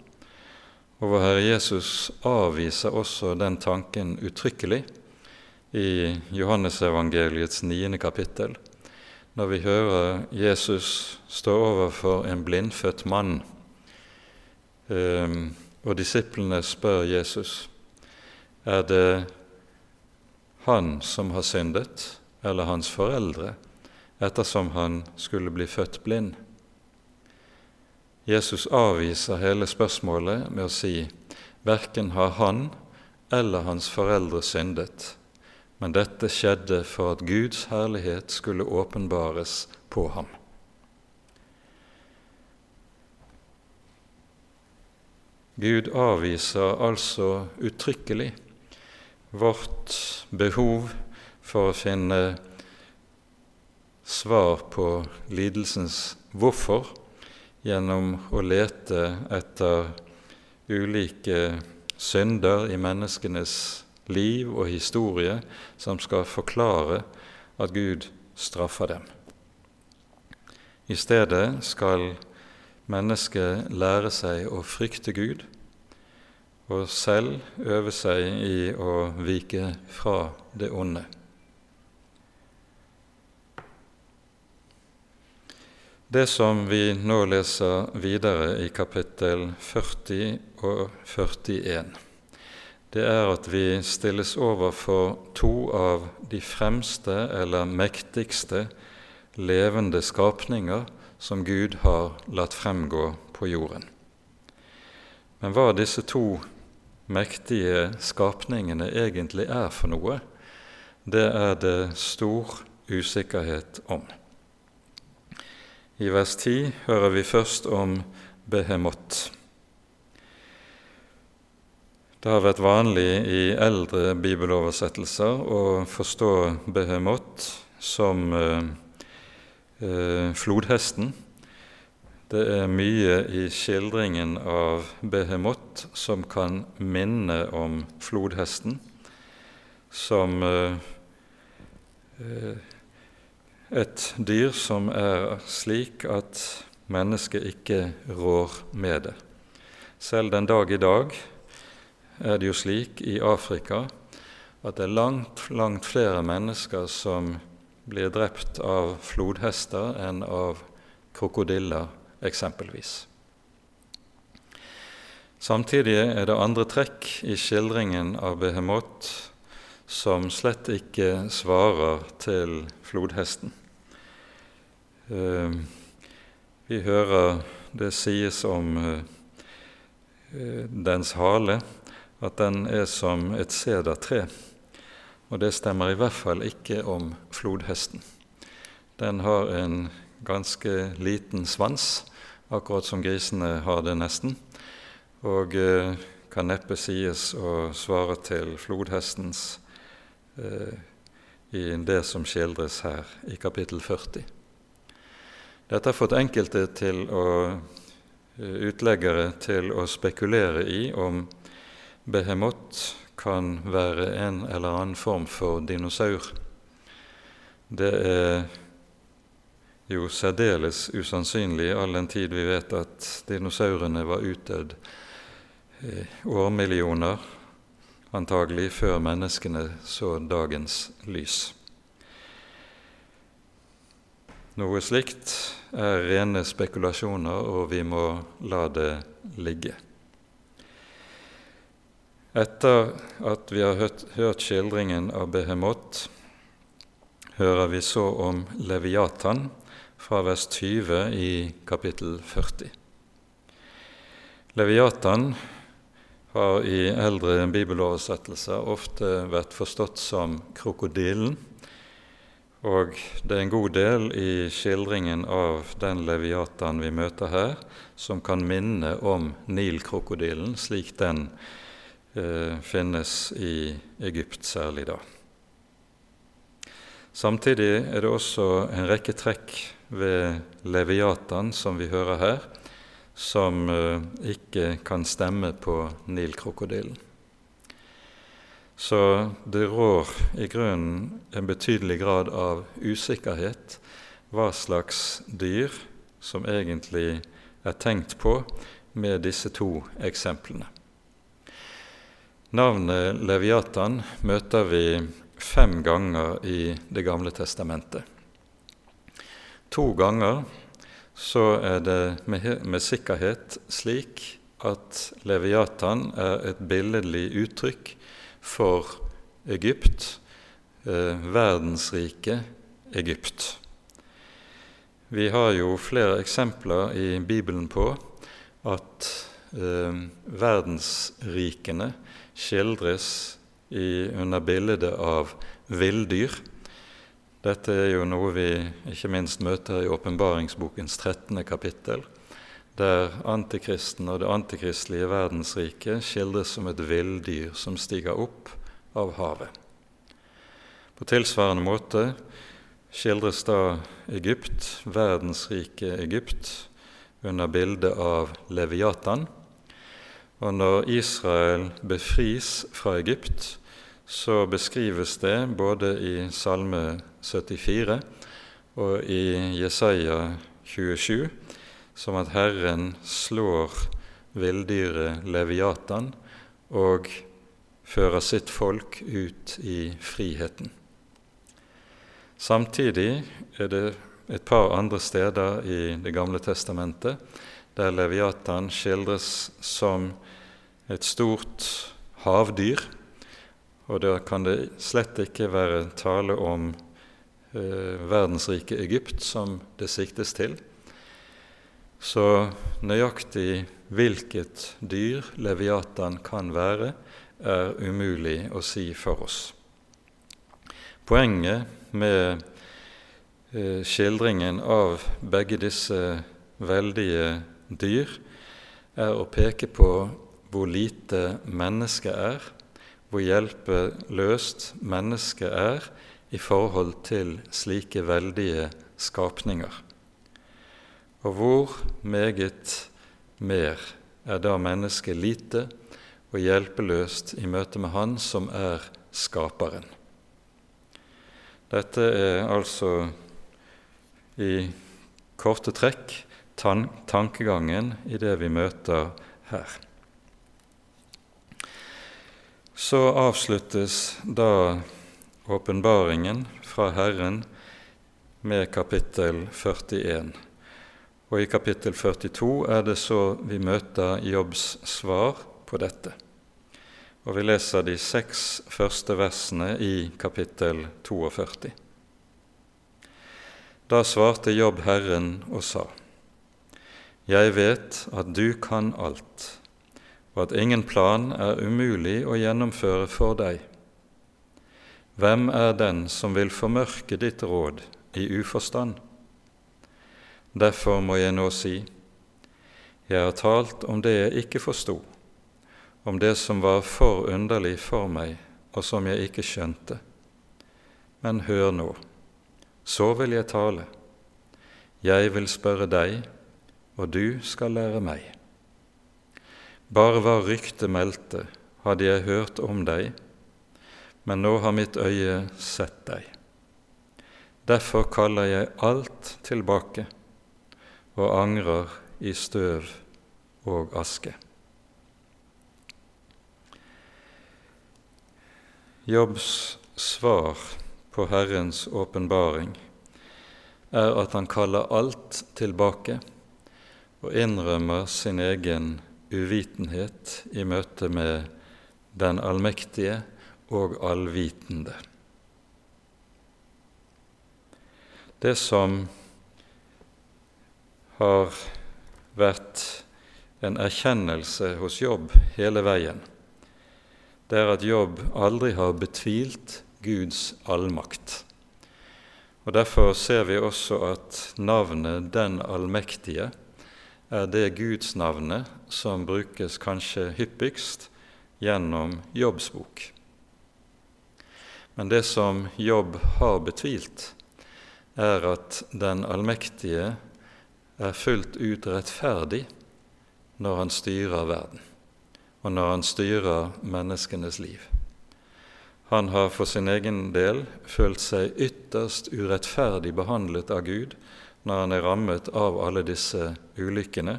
og 0.98 1.12
vår 1.12 1.22
Herre 1.22 1.42
Jesus 1.46 2.10
avviser 2.26 2.96
også 2.98 3.36
den 3.38 3.60
tanken 3.62 4.16
uttrykkelig 4.26 4.80
i 5.78 6.16
Johannesevangeliets 6.34 7.62
niende 7.62 8.00
kapittel, 8.02 8.56
når 9.38 9.52
vi 9.52 9.60
hører 9.62 10.24
Jesus 10.34 11.20
stå 11.30 11.54
overfor 11.54 12.26
en 12.26 12.42
blindfødt 12.48 13.06
mann, 13.06 13.44
ehm, 14.90 15.52
og 15.86 16.00
disiplene 16.00 16.64
spør 16.66 17.06
Jesus 17.06 17.68
er 18.66 18.82
det 18.82 19.28
han 20.66 20.98
som 21.06 21.30
har 21.32 21.46
syndet, 21.46 22.18
eller 22.42 22.66
hans 22.66 22.90
foreldre, 22.90 23.54
ettersom 24.18 24.74
han 24.74 25.04
skulle 25.16 25.54
bli 25.54 25.70
født 25.70 26.02
blind? 26.04 26.34
Jesus 28.28 28.66
avviser 28.68 29.40
hele 29.40 29.64
spørsmålet 29.72 30.50
med 30.52 30.66
å 30.68 30.72
si 30.72 31.06
verken 31.64 32.10
har 32.12 32.34
han 32.36 32.66
eller 33.32 33.64
hans 33.64 33.88
foreldre 33.88 34.42
syndet, 34.44 35.14
men 35.80 35.96
dette 35.96 36.28
skjedde 36.28 36.82
for 36.84 37.16
at 37.16 37.24
Guds 37.24 37.70
herlighet 37.72 38.36
skulle 38.36 38.68
åpenbares 38.68 39.70
på 39.88 40.10
ham. 40.12 40.28
Gud 45.56 45.88
avviser 45.96 46.84
altså 46.84 47.48
uttrykkelig 47.64 48.34
vårt 49.32 49.96
behov 50.36 50.92
for 51.40 51.72
å 51.72 51.80
finne 51.80 52.22
svar 54.04 54.68
på 54.76 54.92
lidelsens 55.32 56.18
hvorfor 56.36 56.92
gjennom 57.68 58.14
å 58.32 58.42
lete 58.44 59.02
etter 59.34 59.90
ulike 60.72 61.58
synder 62.00 62.70
i 62.72 62.78
menneskenes 62.80 63.54
liv 64.08 64.48
og 64.54 64.70
historie 64.72 65.42
som 65.80 66.00
skal 66.00 66.24
forklare 66.28 67.02
at 67.60 67.74
Gud 67.76 68.08
straffer 68.38 68.94
dem. 68.94 69.04
I 70.88 70.96
stedet 70.96 71.60
skal 71.68 72.14
mennesket 72.88 73.68
lære 73.76 74.14
seg 74.16 74.48
å 74.48 74.64
frykte 74.64 75.12
Gud 75.12 75.44
og 76.72 76.88
selv 76.92 77.42
øve 77.60 77.92
seg 77.96 78.24
i 78.44 78.72
å 78.72 79.10
vike 79.20 79.74
fra 79.92 80.30
det 80.56 80.72
onde. 80.72 81.04
Det 86.10 86.28
som 86.28 86.68
vi 86.68 86.94
nå 86.96 87.26
leser 87.28 87.90
videre 88.00 88.54
i 88.64 88.70
kapittel 88.72 89.42
40 89.60 90.38
og 90.64 90.92
41, 91.04 91.90
det 92.96 93.02
er 93.04 93.28
at 93.28 93.50
vi 93.52 93.82
stilles 93.84 94.38
overfor 94.40 95.18
to 95.36 95.50
av 95.76 96.06
de 96.32 96.40
fremste 96.40 97.12
eller 97.12 97.68
mektigste 97.68 98.70
levende 99.36 100.00
skapninger 100.00 100.86
som 101.20 101.44
Gud 101.44 101.76
har 101.82 102.16
latt 102.32 102.56
fremgå 102.56 103.10
på 103.36 103.50
jorden. 103.52 103.84
Men 105.44 105.58
hva 105.58 105.74
disse 105.76 106.06
to 106.08 106.38
mektige 107.12 107.90
skapningene 108.00 108.88
egentlig 108.96 109.50
er 109.52 109.68
for 109.76 109.92
noe, 109.92 110.22
det 111.04 111.28
er 111.28 111.60
det 111.60 111.98
stor 112.00 112.62
usikkerhet 112.88 113.84
om. 113.92 114.08
I 115.98 116.12
vers 116.14 116.36
10 116.38 116.68
hører 116.86 117.10
vi 117.10 117.24
først 117.26 117.66
om 117.74 117.96
Behemot. 118.46 119.16
Det 122.22 122.30
har 122.30 122.44
vært 122.46 122.62
vanlig 122.62 123.08
i 123.26 123.40
eldre 123.58 124.12
bibeloversettelser 124.22 125.42
å 125.42 125.64
forstå 125.90 126.30
Behemot 126.70 127.48
som 127.82 128.30
eh, 128.38 128.70
eh, 129.82 130.38
flodhesten. 130.38 131.16
Det 132.30 132.46
er 132.60 132.70
mye 132.70 133.20
i 133.34 133.50
skildringen 133.50 134.38
av 134.38 134.86
Behemot 135.02 135.88
som 135.98 136.30
kan 136.30 136.62
minne 136.78 137.42
om 137.50 137.82
flodhesten, 137.98 138.78
som 139.90 140.44
eh, 140.46 140.82
eh 142.22 142.76
et 143.72 144.14
dyr 144.18 144.54
som 144.56 144.88
er 144.94 145.42
slik 145.44 146.06
at 146.08 146.40
mennesket 146.88 147.44
ikke 147.50 147.80
rår 148.16 148.54
med 148.72 149.10
det. 149.10 149.16
Selv 150.00 150.32
den 150.32 150.48
dag 150.48 150.72
i 150.72 150.80
dag 150.80 151.12
er 152.24 152.40
det 152.40 152.48
jo 152.48 152.56
slik 152.56 153.02
i 153.04 153.18
Afrika 153.20 153.88
at 154.64 154.80
det 154.80 154.88
er 154.88 154.96
langt, 154.96 155.50
langt 155.52 155.86
flere 155.86 156.24
mennesker 156.24 156.88
som 156.88 157.36
blir 157.88 158.12
drept 158.12 158.60
av 158.64 158.98
flodhester 159.04 159.96
enn 160.00 160.24
av 160.24 160.64
krokodiller, 161.18 161.88
eksempelvis. 162.24 163.08
Samtidig 165.40 165.96
er 165.98 166.26
det 166.28 166.36
andre 166.36 166.66
trekk 166.68 167.08
i 167.24 167.38
skildringen 167.40 168.16
av 168.20 168.40
Behemot 168.42 169.12
som 169.88 170.28
slett 170.30 170.68
ikke 170.68 171.30
svarer 171.32 172.02
til 172.20 172.66
flodhesten. 172.84 173.54
Eh, 175.08 175.54
vi 176.68 176.82
hører 176.84 177.40
det 177.72 177.94
sies 177.96 178.42
om 178.44 178.74
eh, 178.82 180.66
dens 180.68 181.14
hale 181.16 181.62
at 182.20 182.36
den 182.42 182.66
er 182.68 182.84
som 182.92 183.32
et 183.38 183.56
sedertre, 183.56 184.26
og 185.32 185.40
det 185.40 185.54
stemmer 185.56 185.94
i 185.94 186.00
hvert 186.00 186.16
fall 186.16 186.44
ikke 186.44 186.82
om 186.84 187.14
flodhesten. 187.32 188.04
Den 189.00 189.22
har 189.24 189.54
en 189.56 189.88
ganske 190.28 190.74
liten 191.00 191.46
svans, 191.48 192.04
akkurat 192.52 192.84
som 192.84 193.00
grisene 193.06 193.62
har 193.64 193.86
det 193.88 193.96
nesten, 193.96 194.36
og 195.24 195.56
eh, 195.56 195.96
kan 196.34 196.52
neppe 196.52 196.76
sies 196.76 197.32
å 197.40 197.72
svare 197.72 198.20
til 198.28 198.58
flodhestens 198.60 199.62
Eh, 199.67 199.67
i 201.52 201.64
det 201.88 202.04
som 202.04 202.26
skildres 202.26 202.82
her 202.86 203.06
i 203.28 203.36
kapittel 203.36 203.82
40. 203.82 204.26
Dette 205.68 205.90
har 205.90 205.94
fått 205.94 206.14
enkelte 206.16 206.68
til 206.68 207.08
å, 207.10 207.26
eh, 208.40 208.58
utleggere 208.70 209.32
til 209.40 209.72
å 209.72 209.88
spekulere 209.88 210.64
i 210.64 210.94
om 210.94 211.28
Behemot 212.06 212.96
kan 213.18 213.60
være 213.66 214.16
en 214.16 214.46
eller 214.46 214.70
annen 214.70 214.96
form 214.96 215.26
for 215.26 215.60
dinosaur. 215.60 216.24
Det 217.68 217.94
er 217.94 218.46
jo 219.88 220.08
særdeles 220.08 220.90
usannsynlig 220.94 221.74
all 221.76 221.94
den 221.94 222.08
tid 222.08 222.32
vi 222.32 222.46
vet 222.46 222.74
at 222.74 223.24
dinosaurene 223.28 224.06
var 224.08 224.24
utdødd 224.24 224.76
årmillioner 226.26 227.18
antagelig 228.18 228.72
før 228.80 228.98
menneskene 229.04 229.68
så 229.86 230.18
dagens 230.20 230.88
lys. 231.06 231.54
Noe 234.58 234.82
slikt 234.82 235.34
er 235.78 236.02
rene 236.08 236.42
spekulasjoner, 236.48 237.46
og 237.46 237.70
vi 237.70 237.84
må 237.86 238.06
la 238.50 238.64
det 238.74 238.92
ligge. 239.38 239.76
Etter 242.38 242.96
at 243.26 243.54
vi 243.54 243.62
har 243.62 243.78
hørt, 243.78 244.06
hørt 244.18 244.42
skildringen 244.42 245.12
av 245.14 245.30
Behemot, 245.34 246.08
hører 247.38 247.70
vi 247.70 247.84
så 247.86 248.08
om 248.26 248.44
Leviatan 248.58 249.48
fra 250.02 250.24
vers 250.26 250.48
20 250.54 251.14
i 251.14 251.32
kapittel 251.70 252.18
40. 252.26 252.74
Leviatan 254.58 255.32
har 256.34 256.66
i 256.68 256.88
eldre 256.92 257.46
bibeloversettelser 257.52 258.68
ofte 258.68 259.12
vært 259.32 259.56
forstått 259.56 260.02
som 260.02 260.40
krokodillen. 260.58 261.38
Og 262.68 262.98
det 263.24 263.36
er 263.36 263.44
en 263.44 263.54
god 263.54 263.76
del 263.78 264.08
i 264.18 264.32
skildringen 264.52 265.24
av 265.30 265.76
den 265.80 266.04
leviatan 266.08 266.82
vi 266.82 266.90
møter 266.92 267.32
her, 267.32 267.54
som 267.96 268.20
kan 268.22 268.44
minne 268.44 268.96
om 269.06 269.30
Nilkrokodillen, 269.48 270.58
slik 270.60 270.96
den 271.00 271.28
eh, 272.18 272.58
finnes 272.66 273.32
i 273.38 273.76
Egypt 274.04 274.44
særlig 274.46 274.88
da. 274.90 274.98
Samtidig 277.18 277.72
er 277.88 278.04
det 278.04 278.10
også 278.12 278.68
en 278.74 278.90
rekke 278.90 279.16
trekk 279.18 279.54
ved 279.90 280.42
leviatan 280.68 281.54
som 281.56 281.80
vi 281.80 281.88
hører 281.90 282.20
her, 282.22 282.44
som 283.18 283.66
eh, 283.70 284.02
ikke 284.30 284.78
kan 284.86 285.06
stemme 285.06 285.50
på 285.58 285.90
Nilkrokodillen. 286.06 286.98
Så 288.78 289.30
det 289.46 289.66
rår 289.66 290.08
i 290.38 290.46
grunnen 290.48 291.20
en 291.34 291.48
betydelig 291.50 291.98
grad 292.00 292.30
av 292.30 292.62
usikkerhet 292.78 293.80
hva 294.30 294.52
slags 294.54 295.24
dyr 295.26 295.74
som 296.22 296.46
egentlig 296.46 297.24
er 297.66 297.78
tenkt 297.82 298.20
på 298.22 298.44
med 298.94 299.26
disse 299.26 299.50
to 299.50 299.82
eksemplene. 299.98 300.68
Navnet 302.54 303.18
Leviatan 303.26 304.04
møter 304.22 304.70
vi 304.70 304.84
fem 305.42 305.82
ganger 305.84 306.46
i 306.46 306.78
Det 306.90 307.02
gamle 307.02 307.34
testamentet. 307.34 308.06
To 309.74 309.90
ganger 309.98 310.46
så 311.18 311.58
er 311.66 311.80
det 311.82 312.02
med, 312.30 312.78
sikkerhet 312.84 313.58
slik 313.74 314.38
at 314.66 315.00
Leviatan 315.26 316.12
er 316.14 316.44
et 316.52 316.60
billedlig 316.70 317.32
uttrykk 317.42 317.96
for 318.42 318.86
Egypt, 319.50 320.20
eh, 320.86 321.18
verdensriket 321.34 322.46
Egypt. 322.94 323.58
Vi 325.10 325.30
har 325.34 325.54
jo 325.58 325.78
flere 325.80 326.20
eksempler 326.22 326.94
i 326.94 327.20
Bibelen 327.20 327.68
på 327.68 327.90
at 328.68 329.10
eh, 329.56 330.02
verdensrikene 330.26 331.94
skildres 332.38 333.38
i, 333.72 334.08
under 334.14 334.40
bildet 334.40 334.94
av 334.94 335.34
villdyr 335.68 336.38
dette 337.48 337.72
er 337.72 337.94
jo 337.94 338.04
noe 338.04 338.34
vi 338.36 338.48
ikke 338.92 339.08
minst 339.12 339.40
møter 339.46 339.86
i 339.86 339.92
åpenbaringsbokens 339.92 340.98
13. 341.00 341.38
kapittel, 341.48 342.02
der 342.76 343.14
antikristen 343.24 344.10
og 344.12 344.20
det 344.20 344.28
antikristelige 344.32 345.08
verdensriket 345.08 346.04
skildres 346.04 346.52
som 346.58 346.68
et 346.68 346.82
villdyr 346.90 347.54
som 347.56 347.78
stiger 347.80 348.20
opp 348.20 348.52
av 349.00 349.14
havet. 349.16 349.62
På 350.98 351.08
tilsvarende 351.08 351.64
måte 351.64 352.04
skildres 352.92 353.44
da 353.48 353.78
Egypt, 354.12 354.68
verdensriket 354.84 356.02
Egypt, 356.04 356.52
under 357.24 357.48
bildet 357.48 357.96
av 357.96 358.36
Leviatan. 358.52 359.24
Og 360.44 360.54
når 360.54 360.90
Israel 361.00 361.70
befris 361.80 362.66
fra 362.76 362.98
Egypt, 363.00 363.56
så 364.08 364.46
beskrives 364.48 365.18
det 365.24 365.38
både 365.58 365.96
i 366.00 366.16
Salme 366.32 367.00
74 367.28 368.00
og 368.78 369.04
i 369.10 369.22
Jesaja 369.58 370.38
27 370.68 371.30
som 371.98 372.18
at 372.20 372.32
Herren 372.36 372.92
slår 373.06 373.74
villdyret 374.38 375.26
Leviatan 375.26 376.12
og 376.70 377.10
fører 377.88 378.22
sitt 378.22 378.52
folk 378.52 379.00
ut 379.02 379.58
i 379.64 379.96
friheten. 380.04 380.70
Samtidig 382.38 383.24
er 383.58 383.72
det 383.72 383.86
et 384.30 384.44
par 384.46 384.76
andre 384.76 385.00
steder 385.00 385.64
i 385.66 385.96
Det 386.04 386.14
gamle 386.14 386.40
testamentet 386.44 387.18
der 387.78 387.92
Leviatan 387.92 388.70
skildres 388.70 389.52
som 389.62 390.12
et 390.90 391.04
stort 391.04 391.94
havdyr. 392.26 392.82
Og 393.88 394.02
da 394.04 394.18
kan 394.20 394.44
det 394.44 394.74
slett 394.84 395.18
ikke 395.24 395.48
være 395.54 395.88
tale 395.96 396.36
om 396.36 396.74
eh, 397.58 397.98
verdensriket 398.10 398.80
Egypt 398.86 399.24
som 399.26 399.58
det 399.80 399.90
siktes 399.92 400.34
til. 400.38 400.58
Så 401.98 402.54
nøyaktig 402.86 403.66
hvilket 403.90 404.76
dyr 404.86 405.26
Leviatan 405.42 406.20
kan 406.24 406.54
være, 406.54 406.94
er 407.38 407.76
umulig 407.82 408.48
å 408.54 408.64
si 408.66 408.92
for 408.98 409.22
oss. 409.26 409.40
Poenget 411.08 411.70
med 411.94 412.42
eh, 413.54 413.82
skildringen 413.86 414.60
av 414.62 415.06
begge 415.22 415.60
disse 415.62 416.00
veldige 416.58 417.42
dyr 417.70 418.10
er 418.98 419.14
å 419.14 419.28
peke 419.30 419.70
på 419.70 419.92
hvor 420.52 420.70
lite 420.70 421.38
mennesket 421.46 422.14
er, 422.14 422.44
hvor 423.10 423.24
hjelpeløst 423.24 424.74
mennesket 424.82 425.54
er 425.54 425.86
i 426.32 426.40
forhold 426.42 426.94
til 427.08 427.38
slike 427.52 428.04
veldige 428.08 428.70
skapninger. 428.98 429.84
Og 431.24 431.34
hvor 431.34 431.78
meget 432.02 432.90
mer 433.40 433.80
er 434.26 434.42
da 434.44 434.58
mennesket 434.58 435.16
lite 435.16 435.68
og 436.34 436.40
hjelpeløst 436.44 437.38
i 437.40 437.48
møte 437.48 437.80
med 437.80 437.96
Han 437.96 438.18
som 438.22 438.50
er 438.52 438.84
Skaperen. 439.18 439.86
Dette 441.72 442.04
er 442.04 442.48
altså 442.54 443.08
i 444.38 444.68
korte 445.40 445.74
trekk 445.74 446.14
tan 446.60 446.86
tankegangen 447.10 447.96
i 448.06 448.20
det 448.22 448.36
vi 448.44 448.50
møter 448.52 449.10
her. 449.50 449.74
Så 452.78 453.00
avsluttes 453.18 454.20
da 454.24 454.78
åpenbaringen 455.48 456.46
fra 456.62 456.90
Herren 456.90 457.44
med 458.42 458.72
kapittel 458.72 459.48
41. 459.52 460.34
Og 461.30 461.42
i 461.42 461.46
kapittel 461.48 461.94
42 461.96 462.68
er 462.72 462.84
det 462.84 462.98
så 463.00 463.38
vi 463.48 463.60
møter 463.60 464.20
Jobbs 464.28 464.78
svar 464.84 465.40
på 465.68 465.80
dette. 465.80 466.12
Og 467.24 467.36
vi 467.36 467.46
leser 467.48 467.86
de 467.88 467.96
seks 468.00 468.62
første 468.72 469.16
versene 469.20 469.74
i 469.80 470.10
kapittel 470.20 470.86
42. 471.08 471.72
Da 473.88 474.04
svarte 474.04 474.52
Jobb 474.52 474.84
Herren 474.84 475.46
og 475.48 475.64
sa:" 475.64 475.88
Jeg 477.28 477.56
vet 477.56 478.08
at 478.12 478.36
du 478.36 478.54
kan 478.54 478.94
alt, 478.98 479.60
og 480.36 480.44
at 480.44 480.60
ingen 480.60 480.84
plan 480.84 481.32
er 481.32 481.60
umulig 481.64 482.26
å 482.28 482.36
gjennomføre 482.36 483.08
for 483.08 483.36
deg. 483.36 483.60
Hvem 485.18 485.48
er 485.50 485.72
den 485.74 486.04
som 486.14 486.36
vil 486.38 486.52
formørke 486.54 487.18
ditt 487.18 487.42
råd 487.42 487.80
i 488.22 488.28
uforstand? 488.38 489.00
Derfor 490.54 491.02
må 491.02 491.18
jeg 491.18 491.34
nå 491.34 491.48
si, 491.50 491.80
jeg 493.10 493.24
har 493.26 493.34
talt 493.40 493.82
om 493.90 494.04
det 494.06 494.14
jeg 494.14 494.44
ikke 494.44 494.62
forsto, 494.62 495.00
om 496.06 496.22
det 496.22 496.36
som 496.38 496.62
var 496.62 496.86
for 496.86 497.26
underlig 497.34 497.80
for 497.82 498.06
meg, 498.06 498.38
og 498.78 498.86
som 498.86 499.10
jeg 499.10 499.26
ikke 499.26 499.42
skjønte. 499.42 499.98
Men 501.26 501.42
hør 501.50 501.74
nå, 501.74 501.90
så 502.86 503.10
vil 503.18 503.34
jeg 503.40 503.50
tale. 503.50 503.90
Jeg 505.02 505.34
vil 505.34 505.50
spørre 505.50 505.90
deg, 505.90 506.28
og 506.94 507.10
du 507.18 507.40
skal 507.42 507.74
lære 507.74 508.06
meg. 508.06 508.22
Bare 509.90 510.22
hva 510.22 510.44
ryktet 510.46 510.94
meldte, 510.94 511.48
hadde 511.82 512.06
jeg 512.06 512.30
hørt 512.30 512.62
om 512.62 512.86
deg, 512.86 513.16
men 514.28 514.42
nå 514.44 514.58
har 514.60 514.74
mitt 514.76 514.98
øye 515.00 515.46
sett 515.56 516.02
deg. 516.10 516.26
Derfor 517.68 518.10
kaller 518.12 518.48
jeg 518.48 518.72
alt 518.84 519.30
tilbake 519.48 520.04
og 521.16 521.32
angrer 521.32 521.94
i 522.20 522.34
støv 522.36 522.90
og 523.68 523.96
aske. 523.96 524.34
Jobbs 529.08 529.78
svar 529.96 530.60
på 531.16 531.30
Herrens 531.32 531.86
åpenbaring 531.88 532.74
er 533.96 534.12
at 534.20 534.36
han 534.36 534.52
kaller 534.52 534.92
alt 534.92 535.46
tilbake 535.56 536.20
og 537.24 537.32
innrømmer 537.32 538.04
sin 538.12 538.44
egen 538.44 538.98
uvitenhet 539.32 540.42
i 540.52 540.68
møte 540.68 541.08
med 541.08 541.48
den 542.20 542.44
allmektige 542.44 543.22
og 543.74 543.98
allvitende. 544.04 544.94
Det 548.40 548.54
som 548.56 549.08
har 551.18 551.56
vært 552.38 552.84
en 553.66 553.80
erkjennelse 553.82 554.76
hos 554.78 555.00
Jobb 555.02 555.34
hele 555.58 555.82
veien. 555.86 556.22
Det 557.50 557.58
er 557.58 557.74
at 557.74 557.86
Jobb 557.86 558.22
aldri 558.38 558.74
har 558.78 558.94
betvilt 559.00 559.82
Guds 560.06 560.52
allmakt. 560.70 561.42
Og 562.68 562.74
Derfor 562.76 563.14
ser 563.16 563.48
vi 563.48 563.58
også 563.58 564.02
at 564.12 564.40
navnet 564.60 565.32
Den 565.34 565.62
allmektige 565.64 566.52
er 567.32 567.46
det 567.48 567.76
Guds 567.76 568.16
navnet 568.16 568.68
som 568.90 569.26
brukes 569.26 569.80
kanskje 569.80 570.34
hyppigst 570.38 571.10
gjennom 571.64 572.20
Jobbs 572.36 572.70
bok. 572.76 573.17
Men 574.98 575.10
det 575.10 575.24
som 575.24 575.68
Jobb 575.76 576.16
har 576.40 576.60
betvilt, 576.60 577.36
er 578.16 578.42
at 578.50 578.80
Den 578.90 579.22
allmektige 579.26 580.16
er 580.98 581.14
fullt 581.14 581.60
ut 581.62 581.86
rettferdig 581.86 582.64
når 583.62 583.78
han 583.78 583.94
styrer 583.94 584.50
verden, 584.50 584.82
og 585.62 585.76
når 585.76 585.92
han 585.92 586.06
styrer 586.06 586.72
menneskenes 586.82 587.60
liv. 587.62 587.86
Han 589.14 589.30
har 589.30 589.54
for 589.54 589.70
sin 589.70 589.86
egen 589.88 590.32
del 590.34 590.64
følt 590.90 591.22
seg 591.22 591.54
ytterst 591.62 592.32
urettferdig 592.34 593.14
behandlet 593.22 593.70
av 593.70 593.86
Gud 593.86 594.18
når 594.66 594.82
han 594.82 594.98
er 594.98 595.06
rammet 595.06 595.54
av 595.54 595.78
alle 595.78 596.02
disse 596.10 596.56
ulykkene. 596.74 597.38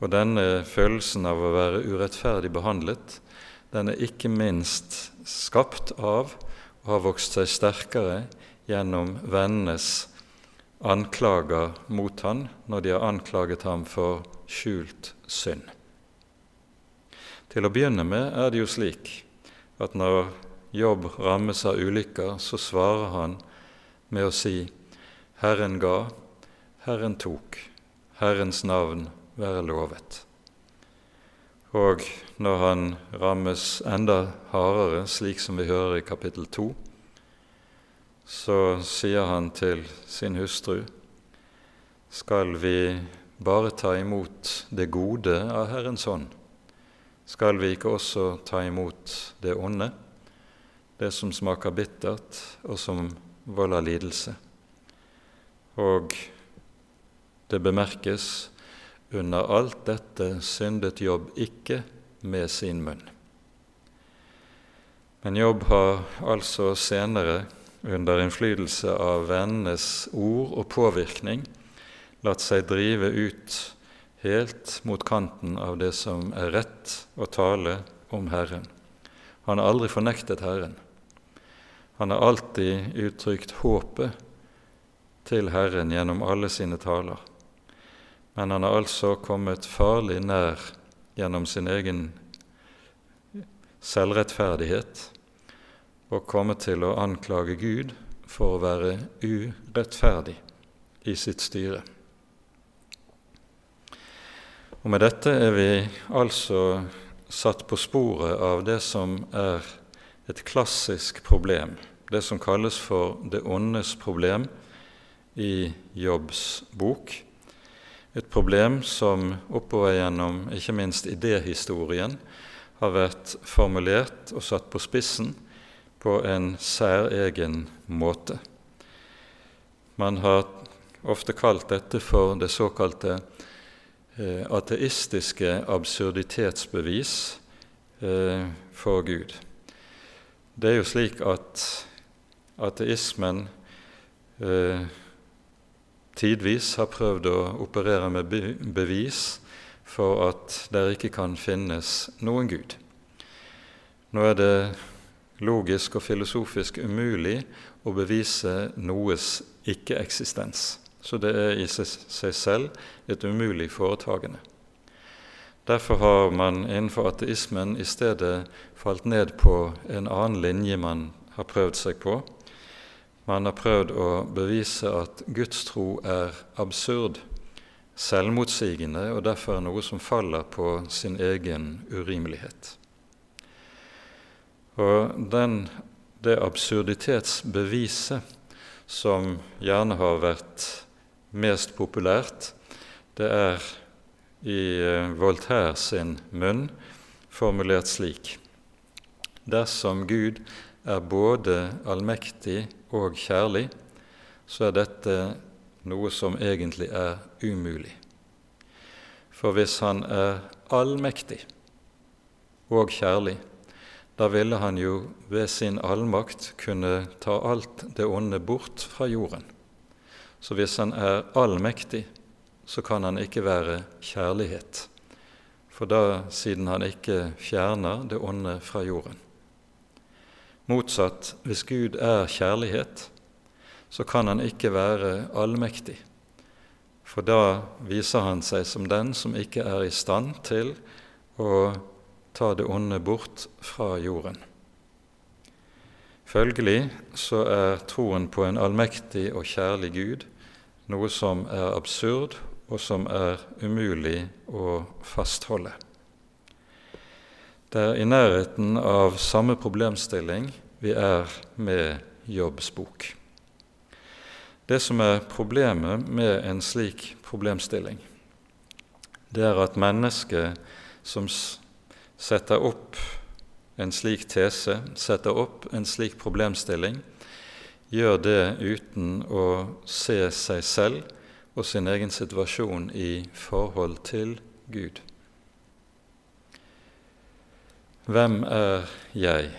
Og 0.00 0.10
denne 0.16 0.64
følelsen 0.64 1.28
av 1.28 1.44
å 1.44 1.52
være 1.60 1.84
urettferdig 1.84 2.56
behandlet, 2.56 3.20
den 3.76 3.92
er 3.92 4.00
ikke 4.08 4.32
minst 4.32 5.11
skapt 5.28 5.92
av 5.98 6.34
og 6.82 6.88
har 6.88 7.04
vokst 7.06 7.36
seg 7.38 7.50
sterkere 7.50 8.16
gjennom 8.70 9.16
vennenes 9.22 10.08
anklager 10.82 11.76
mot 11.86 12.24
han 12.26 12.48
når 12.70 12.84
de 12.84 12.94
har 12.94 13.06
anklaget 13.06 13.66
ham 13.68 13.84
for 13.86 14.24
skjult 14.50 15.12
synd. 15.30 15.64
Til 17.52 17.68
å 17.68 17.72
begynne 17.72 18.04
med 18.08 18.32
er 18.32 18.50
det 18.50 18.62
jo 18.62 18.70
slik 18.70 19.12
at 19.82 19.94
når 19.98 20.32
Jobb 20.72 21.04
rammes 21.20 21.66
av 21.68 21.76
ulykker, 21.76 22.38
så 22.40 22.56
svarer 22.56 23.10
han 23.12 23.34
med 24.08 24.24
å 24.24 24.32
si 24.32 24.70
Herren 25.42 25.76
ga, 25.82 26.06
Herren 26.86 27.18
tok, 27.20 27.58
Herrens 28.16 28.62
navn 28.64 29.10
være 29.36 29.60
lovet. 29.68 30.22
Og 31.76 32.00
når 32.42 32.58
han 32.58 32.82
rammes 33.22 33.82
enda 33.86 34.32
hardere, 34.50 35.04
slik 35.06 35.38
som 35.38 35.60
vi 35.60 35.68
hører 35.68 36.00
i 36.00 36.06
kapittel 36.06 36.48
2, 36.50 36.72
så 38.26 38.58
sier 38.86 39.28
han 39.30 39.50
til 39.54 39.84
sin 40.10 40.38
hustru 40.40 40.80
skal 42.12 42.56
vi 42.60 42.92
bare 43.42 43.70
ta 43.72 43.94
imot 43.96 44.50
det 44.68 44.90
gode 44.92 45.32
av 45.32 45.70
Herrens 45.70 46.04
hånd? 46.04 46.26
Skal 47.24 47.56
vi 47.62 47.70
ikke 47.72 47.94
også 47.96 48.26
ta 48.44 48.60
imot 48.66 49.14
det 49.40 49.54
onde, 49.56 49.88
det 51.00 51.08
som 51.14 51.32
smaker 51.32 51.72
bittert, 51.72 52.42
og 52.66 52.76
som 52.76 53.08
volder 53.46 53.86
lidelse? 53.86 54.34
Og 55.80 56.12
det 57.48 57.62
bemerkes 57.64 58.28
under 59.12 59.48
alt 59.56 59.86
dette 59.88 60.34
syndet 60.44 61.00
Jobb 61.00 61.32
ikke 61.40 61.80
med 62.22 62.50
sin 62.50 62.82
munn. 62.84 63.02
Men 65.22 65.36
Jobb 65.36 65.62
har 65.70 66.02
altså 66.24 66.72
senere, 66.78 67.44
under 67.82 68.20
innflytelse 68.22 68.92
av 68.94 69.24
vennenes 69.26 70.08
ord 70.14 70.52
og 70.54 70.68
påvirkning, 70.70 71.42
latt 72.22 72.42
seg 72.42 72.68
drive 72.70 73.08
ut 73.10 73.56
helt 74.22 74.76
mot 74.86 75.02
kanten 75.02 75.56
av 75.58 75.80
det 75.80 75.90
som 75.98 76.30
er 76.38 76.52
rett 76.54 76.94
å 77.18 77.26
tale 77.26 77.80
om 78.14 78.28
Herren. 78.30 78.68
Han 79.50 79.58
har 79.58 79.72
aldri 79.72 79.90
fornektet 79.90 80.44
Herren. 80.46 80.76
Han 81.98 82.14
har 82.14 82.22
alltid 82.22 82.94
uttrykt 82.94 83.56
håpet 83.62 84.22
til 85.26 85.50
Herren 85.54 85.90
gjennom 85.90 86.22
alle 86.22 86.50
sine 86.50 86.78
taler. 86.78 87.18
Men 88.34 88.54
han 88.54 88.62
har 88.62 88.78
altså 88.78 89.16
kommet 89.18 89.66
farlig 89.66 90.20
nær 90.22 90.58
gjennom 91.22 91.46
sin 91.46 91.70
egen 91.70 92.04
selvrettferdighet 93.82 95.08
og 96.12 96.26
komme 96.28 96.56
til 96.60 96.84
å 96.84 96.96
anklage 97.00 97.56
Gud 97.60 97.94
for 98.28 98.56
å 98.56 98.62
være 98.62 98.96
urettferdig 99.22 100.36
i 101.08 101.14
sitt 101.18 101.42
styre. 101.42 101.82
Og 104.82 104.90
Med 104.90 105.02
dette 105.04 105.30
er 105.30 105.54
vi 105.54 105.70
altså 106.10 106.82
satt 107.30 107.66
på 107.70 107.78
sporet 107.78 108.34
av 108.42 108.64
det 108.66 108.80
som 108.82 109.20
er 109.30 109.62
et 110.30 110.42
klassisk 110.46 111.22
problem, 111.26 111.76
det 112.10 112.22
som 112.26 112.40
kalles 112.42 112.78
for 112.82 113.20
det 113.30 113.44
åndes 113.46 113.94
problem 114.00 114.48
i 115.38 115.70
Jobbs 115.94 116.64
bok. 116.74 117.14
Et 118.14 118.28
problem 118.28 118.82
som 118.84 119.34
oppover 119.48 119.96
gjennom 119.96 120.44
ikke 120.52 120.74
minst 120.76 121.08
idéhistorien 121.08 122.18
har 122.82 122.92
vært 122.92 123.36
formulert 123.46 124.34
og 124.34 124.44
satt 124.44 124.68
på 124.72 124.80
spissen 124.82 125.32
på 126.02 126.18
en 126.26 126.56
særegen 126.60 127.64
måte. 127.86 128.36
Man 129.96 130.18
har 130.24 130.44
ofte 131.02 131.32
kalt 131.32 131.70
dette 131.70 132.02
for 132.02 132.36
det 132.38 132.50
såkalte 132.52 133.20
Eh, 134.16 134.44
ateistiske 134.52 135.64
absurditetsbevis 135.68 137.40
eh, 138.00 138.44
for 138.72 139.00
Gud. 139.02 139.32
Det 140.54 140.68
er 140.68 140.76
jo 140.76 140.84
slik 140.84 141.22
at 141.24 141.62
ateismen 142.60 143.46
eh, 144.36 144.84
tidvis 146.22 146.76
har 146.78 146.90
prøvd 146.92 147.26
å 147.26 147.38
operere 147.64 148.10
med 148.14 148.30
bevis 148.74 149.40
for 149.84 150.22
at 150.28 150.56
det 150.72 150.84
ikke 150.94 151.10
kan 151.16 151.34
finnes 151.36 152.12
noen 152.22 152.50
Gud. 152.50 152.76
Nå 154.14 154.28
er 154.30 154.38
det 154.38 154.54
logisk 155.42 155.98
og 155.98 156.04
filosofisk 156.06 156.78
umulig 156.78 157.40
å 157.82 157.94
bevise 157.96 158.70
noes 158.78 159.40
ikke-eksistens. 159.66 160.78
Så 161.02 161.18
det 161.18 161.32
er 161.34 161.58
i 161.58 161.66
seg 161.66 162.34
selv 162.36 162.70
et 163.10 163.24
umulig 163.26 163.72
foretagende. 163.74 164.38
Derfor 165.66 165.98
har 165.98 166.30
man 166.34 166.64
innenfor 166.66 167.08
ateismen 167.10 167.76
i 167.78 167.86
stedet 167.86 168.46
falt 168.78 169.04
ned 169.06 169.34
på 169.38 169.72
en 169.90 170.06
annen 170.10 170.40
linje 170.42 170.78
man 170.78 171.10
har 171.36 171.46
prøvd 171.50 171.78
seg 171.78 171.98
på. 172.02 172.20
Man 173.28 173.46
har 173.46 173.54
prøvd 173.54 173.92
å 173.94 174.06
bevise 174.34 174.90
at 175.02 175.22
Guds 175.30 175.64
tro 175.68 176.00
er 176.02 176.34
absurd, 176.58 177.20
selvmotsigende 177.94 179.12
og 179.14 179.22
derfor 179.28 179.58
er 179.58 179.64
noe 179.66 179.82
som 179.84 180.00
faller 180.02 180.42
på 180.50 180.80
sin 180.90 181.20
egen 181.22 181.86
urimelighet. 181.92 182.76
Og 184.80 185.12
den, 185.30 185.68
det 186.24 186.38
absurditetsbeviset 186.40 188.22
som 188.88 189.36
gjerne 189.62 189.94
har 190.00 190.18
vært 190.24 190.66
mest 191.30 191.76
populært, 191.76 192.52
det 193.20 193.28
er 193.28 193.62
i 194.42 194.80
eh, 194.82 195.12
Voltaire 195.20 195.76
sin 195.78 196.16
munn 196.34 196.70
formulert 197.30 197.86
slik 197.86 198.38
Dersom 199.46 200.06
Gud 200.08 200.40
er 200.86 201.02
både 201.02 201.72
allmektig 201.86 202.66
og 202.92 203.16
kjærlig, 203.16 203.66
så 204.46 204.68
er 204.68 204.76
dette 204.76 205.16
noe 205.88 206.10
som 206.12 206.36
egentlig 206.38 206.90
er 206.92 207.18
umulig. 207.42 207.94
For 209.32 209.56
hvis 209.56 209.78
han 209.82 210.04
er 210.06 210.44
allmektig 210.70 211.40
og 212.70 212.92
kjærlig, 212.92 213.38
da 214.20 214.28
ville 214.30 214.60
han 214.60 214.76
jo 214.78 215.08
ved 215.32 215.48
sin 215.50 215.80
allmakt 215.82 216.52
kunne 216.60 217.08
ta 217.24 217.38
alt 217.48 217.86
det 217.96 218.06
onde 218.06 218.38
bort 218.38 218.84
fra 218.92 219.08
jorden. 219.10 219.42
Så 220.40 220.54
hvis 220.54 220.76
han 220.76 220.92
er 220.92 221.24
allmektig, 221.38 222.04
så 222.66 222.82
kan 222.82 223.04
han 223.04 223.18
ikke 223.18 223.44
være 223.44 223.82
kjærlighet. 224.00 224.86
For 225.72 225.88
da, 225.88 226.28
siden 226.30 226.68
han 226.68 226.84
ikke 226.86 227.32
fjerner 227.40 228.04
det 228.10 228.20
onde 228.20 228.58
fra 228.60 228.84
jorden. 228.86 229.18
Motsatt, 230.70 231.34
hvis 231.42 231.64
Gud 231.66 231.98
er 231.98 232.30
kjærlighet, 232.30 233.08
så 233.90 234.04
kan 234.08 234.30
han 234.30 234.40
ikke 234.40 234.72
være 234.72 235.28
allmektig. 235.34 235.98
For 237.02 237.24
da 237.26 237.62
viser 237.84 238.24
han 238.24 238.40
seg 238.46 238.64
som 238.68 238.86
den 238.88 239.12
som 239.14 239.34
ikke 239.36 239.66
er 239.68 239.84
i 239.84 239.92
stand 239.92 240.38
til 240.46 240.74
å 241.36 241.74
ta 242.32 242.54
det 242.56 242.64
onde 242.64 243.00
bort 243.02 243.48
fra 243.60 243.96
jorden. 244.00 244.38
Følgelig 246.24 246.88
så 247.18 247.42
er 247.44 247.82
troen 247.90 248.30
på 248.32 248.46
en 248.46 248.56
allmektig 248.56 249.28
og 249.36 249.44
kjærlig 249.44 249.92
Gud 249.92 250.28
noe 250.92 251.08
som 251.12 251.44
er 251.52 251.74
absurd, 251.76 252.38
og 252.72 252.80
som 252.80 253.04
er 253.10 253.42
umulig 253.60 254.24
å 254.48 254.82
fastholde. 255.04 255.74
Det 257.72 257.80
er 257.80 257.94
i 257.96 258.04
nærheten 258.04 258.74
av 258.76 259.14
samme 259.16 259.54
problemstilling 259.56 260.50
vi 260.84 260.90
er 260.92 261.30
med 261.56 262.02
Jobbs 262.28 262.66
bok. 262.76 263.06
Det 264.68 264.76
som 264.84 265.00
er 265.00 265.22
problemet 265.30 266.04
med 266.04 266.44
en 266.50 266.60
slik 266.60 267.14
problemstilling, 267.24 267.96
det 269.32 269.46
er 269.48 269.60
at 269.62 269.78
mennesket 269.80 270.60
som 271.00 271.30
setter 271.32 272.60
opp 272.60 272.98
en 273.80 273.94
slik 273.96 274.26
tese, 274.28 274.76
setter 274.92 275.32
opp 275.32 275.64
en 275.72 275.88
slik 275.88 276.18
problemstilling, 276.20 276.98
gjør 277.88 278.20
det 278.20 278.42
uten 278.60 279.22
å 279.32 279.46
se 279.88 280.26
seg 280.28 280.60
selv 280.60 281.56
og 281.56 281.64
sin 281.64 281.88
egen 281.88 282.12
situasjon 282.12 282.90
i 282.92 283.24
forhold 283.32 284.02
til 284.12 284.36
Gud. 284.68 285.00
Hvem 288.02 288.40
er 288.42 288.88
jeg 289.14 289.52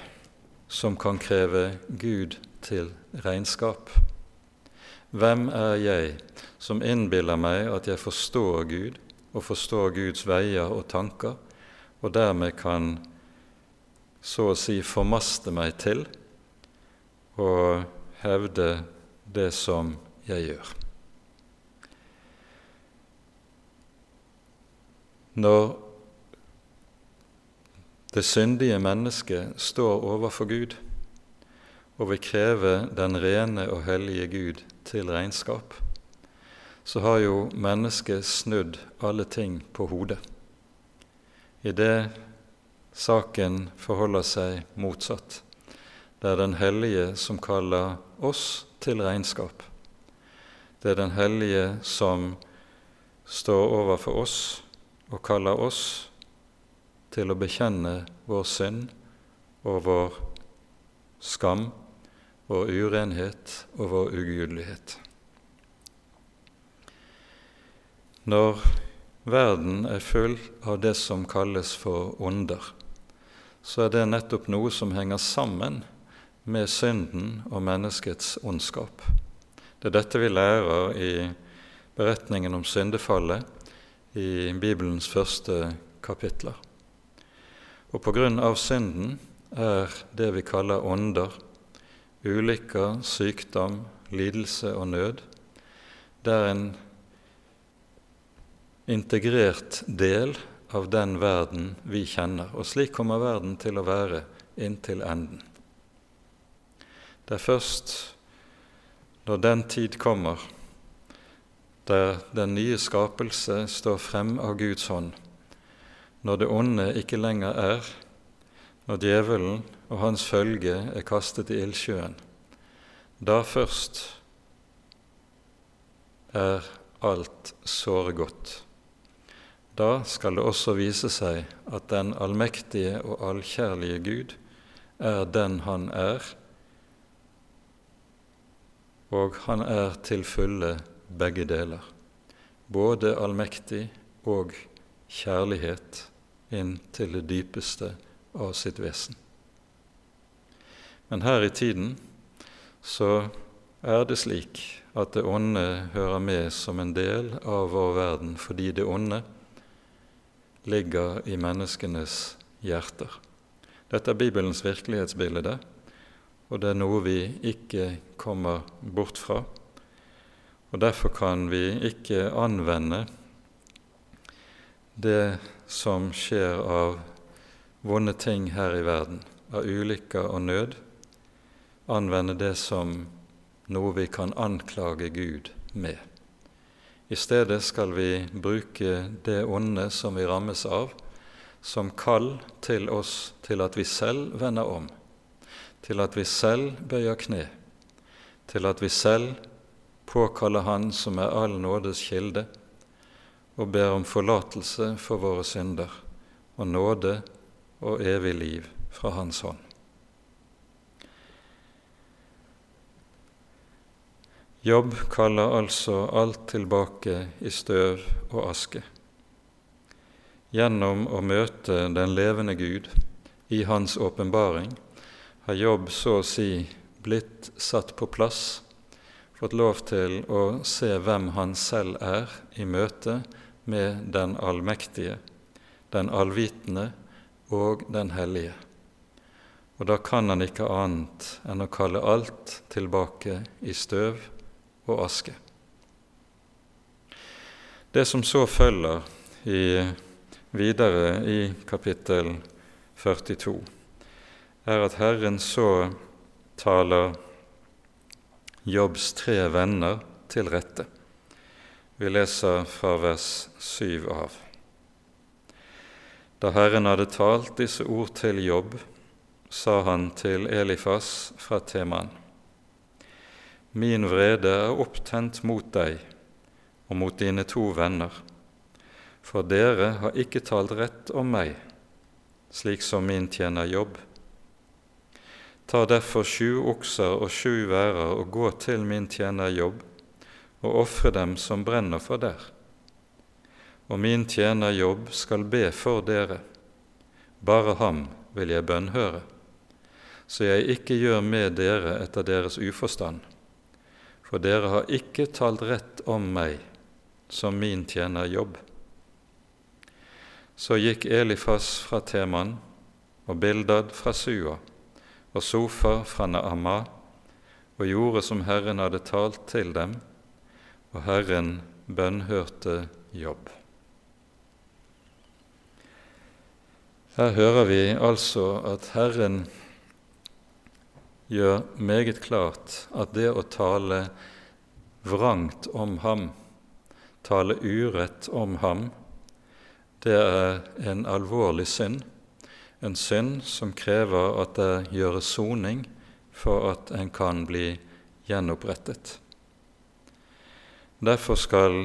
som 0.68 0.98
kan 1.00 1.16
kreve 1.16 1.78
Gud 1.88 2.36
til 2.60 2.90
regnskap? 3.24 3.88
Hvem 5.16 5.46
er 5.48 5.78
jeg 5.80 6.10
som 6.60 6.82
innbiller 6.84 7.40
meg 7.40 7.70
at 7.72 7.88
jeg 7.88 8.02
forstår 8.02 8.66
Gud 8.68 8.98
og 9.32 9.46
forstår 9.48 9.96
Guds 9.96 10.26
veier 10.28 10.68
og 10.76 10.90
tanker, 10.92 11.38
og 12.04 12.12
dermed 12.12 12.52
kan 12.60 12.98
så 14.20 14.50
å 14.52 14.58
si 14.60 14.82
formaste 14.84 15.54
meg 15.56 15.80
til 15.80 16.04
og 17.40 17.88
hevde 18.26 18.84
det 19.24 19.54
som 19.56 19.96
jeg 20.28 20.50
gjør. 20.50 20.76
Når 25.40 25.83
det 28.14 28.22
syndige 28.24 28.80
mennesket 28.80 29.54
står 29.58 30.04
overfor 30.06 30.46
Gud 30.46 30.76
og 31.98 32.12
vil 32.12 32.20
kreve 32.22 32.74
den 32.94 33.18
rene 33.18 33.66
og 33.72 33.84
hellige 33.88 34.28
Gud 34.28 34.62
til 34.86 35.10
regnskap, 35.10 35.74
så 36.84 37.00
har 37.00 37.18
jo 37.24 37.50
mennesket 37.54 38.26
snudd 38.26 38.78
alle 39.02 39.26
ting 39.26 39.64
på 39.74 39.88
hodet. 39.90 40.20
I 41.64 41.72
det 41.72 42.12
saken 42.94 43.72
forholder 43.78 44.22
seg 44.22 44.62
motsatt. 44.76 45.42
Det 46.22 46.30
er 46.30 46.36
Den 46.36 46.54
hellige 46.54 47.16
som 47.16 47.40
kaller 47.42 47.98
oss 48.22 48.66
til 48.80 49.02
regnskap. 49.02 49.64
Det 50.84 50.92
er 50.92 50.96
Den 50.96 51.12
hellige 51.12 51.80
som 51.82 52.36
står 53.26 53.68
overfor 53.82 54.22
oss 54.22 54.64
og 55.10 55.22
kaller 55.24 55.58
oss 55.58 56.10
til 57.14 57.30
å 57.30 57.38
bekjenne 57.38 58.04
vår 58.26 58.46
synd 58.50 58.90
og 59.70 59.84
vår 59.86 60.20
skam, 61.24 61.70
vår 62.50 62.72
urenhet 62.74 63.54
og 63.78 63.90
vår 63.94 64.16
ugudelighet. 64.18 64.98
Når 68.24 68.60
verden 69.28 69.86
er 69.86 70.04
full 70.04 70.38
av 70.64 70.80
det 70.84 70.96
som 71.00 71.28
kalles 71.30 71.74
for 71.76 72.16
onder, 72.24 72.72
så 73.64 73.86
er 73.86 73.94
det 73.94 74.08
nettopp 74.10 74.50
noe 74.52 74.72
som 74.72 74.92
henger 74.96 75.22
sammen 75.22 75.84
med 76.44 76.68
synden 76.72 77.44
og 77.52 77.64
menneskets 77.64 78.36
ondskap. 78.44 79.04
Det 79.80 79.92
er 79.92 79.98
dette 80.00 80.20
vi 80.20 80.32
lærer 80.32 80.98
i 81.00 81.14
beretningen 81.96 82.56
om 82.56 82.64
syndefallet 82.68 83.48
i 84.20 84.52
Bibelens 84.60 85.08
første 85.08 85.74
kapitler. 86.04 86.56
Og 87.94 88.08
av 88.18 88.56
synden 88.58 89.20
er 89.54 89.92
det 90.18 90.32
vi 90.34 90.42
kaller 90.42 90.82
ånder, 90.82 91.30
ulykker, 92.26 93.04
sykdom, 93.06 93.84
lidelse 94.10 94.72
og 94.74 94.88
nød, 94.88 95.22
det 96.24 96.34
er 96.34 96.48
en 96.50 96.66
integrert 98.90 99.84
del 99.88 100.34
av 100.74 100.90
den 100.90 101.20
verden 101.22 101.76
vi 101.84 102.06
kjenner. 102.10 102.50
Og 102.58 102.66
slik 102.66 102.96
kommer 102.96 103.22
verden 103.22 103.58
til 103.62 103.78
å 103.78 103.86
være 103.86 104.24
inntil 104.58 105.04
enden. 105.06 105.44
Det 107.24 107.38
er 107.38 107.46
først 107.46 107.94
når 109.28 109.44
den 109.44 109.64
tid 109.72 110.00
kommer 110.02 110.42
der 111.88 112.18
den 112.36 112.56
nye 112.56 112.80
skapelse 112.80 113.66
står 113.72 114.00
frem 114.00 114.38
av 114.40 114.58
Guds 114.60 114.88
hånd, 114.92 115.14
når 116.24 116.40
det 116.40 116.48
onde 116.48 116.88
ikke 117.00 117.20
lenger 117.20 117.56
er, 117.60 117.88
når 118.88 119.00
djevelen 119.00 119.64
og 119.90 120.00
hans 120.00 120.24
følge 120.28 120.76
er 120.96 121.08
kastet 121.08 121.52
i 121.52 121.60
ildsjøen, 121.64 122.16
da 123.24 123.42
først 123.48 124.00
er 126.36 126.64
alt 127.04 127.54
såre 127.68 128.16
godt. 128.16 128.64
Da 129.78 130.04
skal 130.08 130.38
det 130.38 130.46
også 130.46 130.76
vise 130.78 131.10
seg 131.12 131.44
at 131.66 131.90
den 131.92 132.14
allmektige 132.22 133.02
og 133.02 133.24
allkjærlige 133.30 134.00
Gud 134.06 134.36
er 135.04 135.24
den 135.26 135.60
han 135.68 135.90
er, 135.98 136.24
og 139.14 139.36
han 139.46 139.62
er 139.62 139.98
til 140.06 140.24
fulle 140.26 140.78
begge 141.20 141.46
deler, 141.50 141.84
både 142.72 143.14
allmektig 143.20 143.86
og 144.26 144.56
kjærlighet 145.10 146.08
inn 146.54 146.78
til 146.96 147.18
det 147.18 147.26
dypeste 147.30 147.94
av 148.34 148.54
sitt 148.58 148.80
vesen. 148.82 149.18
Men 151.10 151.26
her 151.26 151.44
i 151.46 151.52
tiden 151.54 151.96
så 152.82 153.28
er 153.84 154.06
det 154.08 154.18
slik 154.22 154.62
at 154.98 155.16
det 155.16 155.26
onde 155.26 155.90
hører 155.94 156.22
med 156.24 156.52
som 156.54 156.80
en 156.80 156.94
del 156.96 157.34
av 157.44 157.72
vår 157.74 157.96
verden 157.98 158.36
fordi 158.40 158.72
det 158.76 158.86
onde 158.88 159.24
ligger 160.70 161.22
i 161.28 161.36
menneskenes 161.38 162.36
hjerter. 162.64 163.12
Dette 163.92 164.14
er 164.14 164.18
Bibelens 164.18 164.64
virkelighetsbilde, 164.66 165.58
og 166.50 166.62
det 166.62 166.72
er 166.72 166.80
noe 166.80 167.02
vi 167.04 167.18
ikke 167.46 167.90
kommer 168.18 168.64
bort 168.82 169.20
fra. 169.20 169.44
Og 170.74 170.80
Derfor 170.82 171.14
kan 171.14 171.50
vi 171.52 171.76
ikke 171.86 172.32
anvende 172.34 173.04
det 174.96 175.38
som 175.74 176.12
skjer 176.14 176.62
av 176.62 177.00
vonde 177.82 178.14
ting 178.14 178.52
her 178.54 178.78
i 178.78 178.86
verden, 178.86 179.20
av 179.52 179.66
ulykker 179.66 180.30
og 180.30 180.46
nød, 180.46 180.78
anvende 181.90 182.38
det 182.38 182.54
som 182.62 182.96
noe 183.74 183.94
vi 183.98 184.08
kan 184.08 184.34
anklage 184.38 185.10
Gud 185.14 185.52
med. 185.74 185.98
I 187.10 187.18
stedet 187.20 187.62
skal 187.66 187.94
vi 187.98 188.26
bruke 188.32 189.08
det 189.26 189.44
onde 189.44 189.90
som 189.92 190.16
vi 190.16 190.30
rammes 190.30 190.66
av, 190.66 190.94
som 191.62 191.92
kall 191.98 192.36
til 192.62 192.90
oss 192.90 193.34
til 193.44 193.64
at 193.66 193.78
vi 193.80 193.86
selv 193.88 194.38
vender 194.42 194.68
om 194.68 194.92
til 195.84 196.00
at 196.00 196.16
vi 196.16 196.24
selv 196.28 196.78
bøyer 196.90 197.18
kne, 197.20 197.44
til 198.48 198.66
at 198.66 198.82
vi 198.82 198.90
selv 198.90 199.34
påkaller 200.08 200.64
Han 200.64 200.92
som 200.92 201.20
er 201.20 201.34
all 201.36 201.60
nådes 201.60 202.02
kilde, 202.08 202.46
og 203.56 203.70
ber 203.74 203.92
om 203.94 204.06
forlatelse 204.08 204.94
for 205.02 205.22
våre 205.22 205.44
synder 205.46 205.92
og 206.58 206.68
nåde 206.70 207.20
og 207.84 208.02
evig 208.02 208.34
liv 208.38 208.68
fra 208.94 209.14
Hans 209.18 209.42
hånd. 209.46 209.60
Jobb 214.64 214.94
kaller 215.12 215.58
altså 215.58 216.06
alt 216.16 216.46
tilbake 216.54 217.18
i 217.44 217.52
støv 217.52 218.00
og 218.32 218.46
aske. 218.48 218.80
Gjennom 220.56 221.04
å 221.12 221.20
møte 221.20 221.90
den 221.92 222.14
levende 222.16 222.56
Gud 222.56 222.88
i 223.52 223.66
Hans 223.68 223.98
åpenbaring 223.98 224.72
har 225.50 225.60
Jobb 225.60 225.92
så 225.92 226.22
å 226.22 226.24
si 226.24 226.64
blitt 227.04 227.52
satt 227.60 227.92
på 228.00 228.08
plass, 228.08 228.62
fått 229.36 229.58
lov 229.58 229.84
til 229.90 230.22
å 230.32 230.64
se 230.64 230.94
hvem 230.96 231.34
han 231.36 231.58
selv 231.60 232.00
er 232.00 232.32
i 232.56 232.64
møte 232.64 233.20
med 233.70 234.12
den 234.14 234.36
allmektige, 234.38 235.18
den 235.90 236.10
allvitende 236.10 236.92
og 237.54 237.86
den 237.94 238.12
hellige. 238.12 238.54
Og 239.78 239.88
da 239.90 239.98
kan 239.98 240.30
han 240.30 240.44
ikke 240.46 240.68
annet 240.70 241.28
enn 241.50 241.64
å 241.64 241.72
kalle 241.72 242.02
alt 242.04 242.60
tilbake 242.74 243.42
i 243.62 243.74
støv 243.76 244.22
og 244.88 245.06
aske. 245.06 245.34
Det 247.94 248.06
som 248.10 248.24
så 248.26 248.46
følger 248.50 249.04
i, 249.44 249.84
videre 250.52 251.20
i 251.30 251.40
kapittel 251.70 252.36
42, 252.98 253.60
er 254.66 254.86
at 254.86 254.98
Herren 254.98 255.38
så 255.42 255.92
taler 256.58 257.14
Jobbs 258.64 259.12
tre 259.20 259.36
venner 259.52 260.00
til 260.32 260.48
rette. 260.50 260.86
Vi 262.00 262.10
leser 262.10 262.64
fra 262.66 262.96
vers 263.02 263.28
syv 263.64 264.10
av. 264.12 264.36
Da 266.44 266.52
Herren 266.52 266.90
hadde 266.90 267.08
talt 267.12 267.56
disse 267.58 267.88
ord 267.88 268.12
til 268.20 268.44
Jobb, 268.44 268.76
sa 269.50 269.80
han 269.88 270.10
til 270.20 270.50
Elifas 270.52 271.32
fra 271.40 271.62
Teman.: 271.64 272.12
Min 273.72 274.10
vrede 274.12 274.54
er 274.68 274.80
opptent 274.86 275.44
mot 275.44 275.72
deg 275.74 275.98
og 276.90 276.98
mot 277.00 277.18
dine 277.18 277.48
to 277.48 277.70
venner, 277.78 278.12
for 279.24 279.48
dere 279.48 279.94
har 280.04 280.20
ikke 280.20 280.44
talt 280.44 280.76
rett 280.76 281.14
om 281.16 281.32
meg, 281.32 281.56
slik 282.52 282.84
som 282.84 283.08
min 283.08 283.32
tjener 283.32 283.66
Jobb 283.66 283.98
Ta 285.66 285.86
derfor 285.86 286.24
sju 286.28 286.60
okser 286.70 287.16
og 287.24 287.32
sju 287.32 287.66
værer 287.72 288.18
og 288.18 288.32
gå 288.34 288.50
til 288.62 288.84
min 288.88 289.08
tjener 289.10 289.50
Jobb, 289.54 289.80
og 290.64 290.76
ofre 290.84 291.12
dem 291.16 291.38
som 291.40 291.64
brenner 291.66 292.04
for 292.04 292.22
der. 292.22 292.40
Og 293.92 294.00
min 294.00 294.26
tjener 294.26 294.72
Jobb 294.72 295.12
skal 295.12 295.44
be 295.44 295.68
for 295.76 296.02
dere, 296.06 296.40
bare 297.44 297.76
ham 297.82 298.06
vil 298.34 298.54
jeg 298.54 298.66
bønnhøre, 298.66 299.22
så 300.28 300.48
jeg 300.48 300.78
ikke 300.78 300.96
gjør 300.98 301.22
med 301.26 301.58
dere 301.60 301.98
etter 302.04 302.26
deres 302.26 302.58
uforstand, 302.58 303.20
for 304.24 304.42
dere 304.42 304.72
har 304.72 304.92
ikke 304.92 305.28
talt 305.36 305.62
rett 305.68 306.04
om 306.10 306.32
meg 306.34 306.62
som 307.30 307.60
min 307.60 307.84
tjener 307.86 308.30
Jobb. 308.32 308.58
Så 310.56 310.78
gikk 310.80 311.06
Elifas 311.06 311.76
fra 311.84 312.00
Teman 312.06 312.56
og 313.26 313.40
Bildad 313.42 313.92
fra 313.96 314.14
Sua 314.14 314.60
og 315.34 315.44
Sofa 315.44 315.96
fra 316.08 316.28
Naama 316.30 316.84
og 317.80 317.90
gjorde 317.90 318.22
som 318.26 318.46
Herren 318.48 318.82
hadde 318.84 319.02
talt 319.06 319.42
til 319.50 319.74
dem, 319.74 319.98
og 320.94 321.04
Herren 321.08 321.56
bønnhørte 321.90 322.84
Jobb. 323.18 323.50
Her 327.18 327.34
hører 327.38 327.68
vi 327.70 327.82
altså 327.94 328.46
at 328.66 328.92
Herren 328.96 329.44
gjør 331.30 331.62
meget 331.78 332.22
klart 332.24 332.88
at 332.94 333.14
det 333.18 333.30
å 333.32 333.44
tale 333.46 334.08
vrangt 335.06 335.68
om 335.74 336.00
ham, 336.06 336.30
tale 337.24 337.60
urett 337.62 338.30
om 338.34 338.58
ham, 338.64 338.88
det 340.04 340.18
er 340.20 340.64
en 340.90 341.06
alvorlig 341.08 341.68
synd 341.70 342.02
en 342.84 342.96
synd 343.00 343.44
som 343.48 343.72
krever 343.72 344.42
at 344.42 344.58
det 344.60 344.92
gjøres 344.92 345.30
soning 345.38 345.86
for 346.36 346.68
at 346.74 346.92
en 346.92 347.08
kan 347.16 347.46
bli 347.48 347.78
gjenopprettet. 348.28 349.20
Derfor 351.04 351.40
skal 351.40 351.78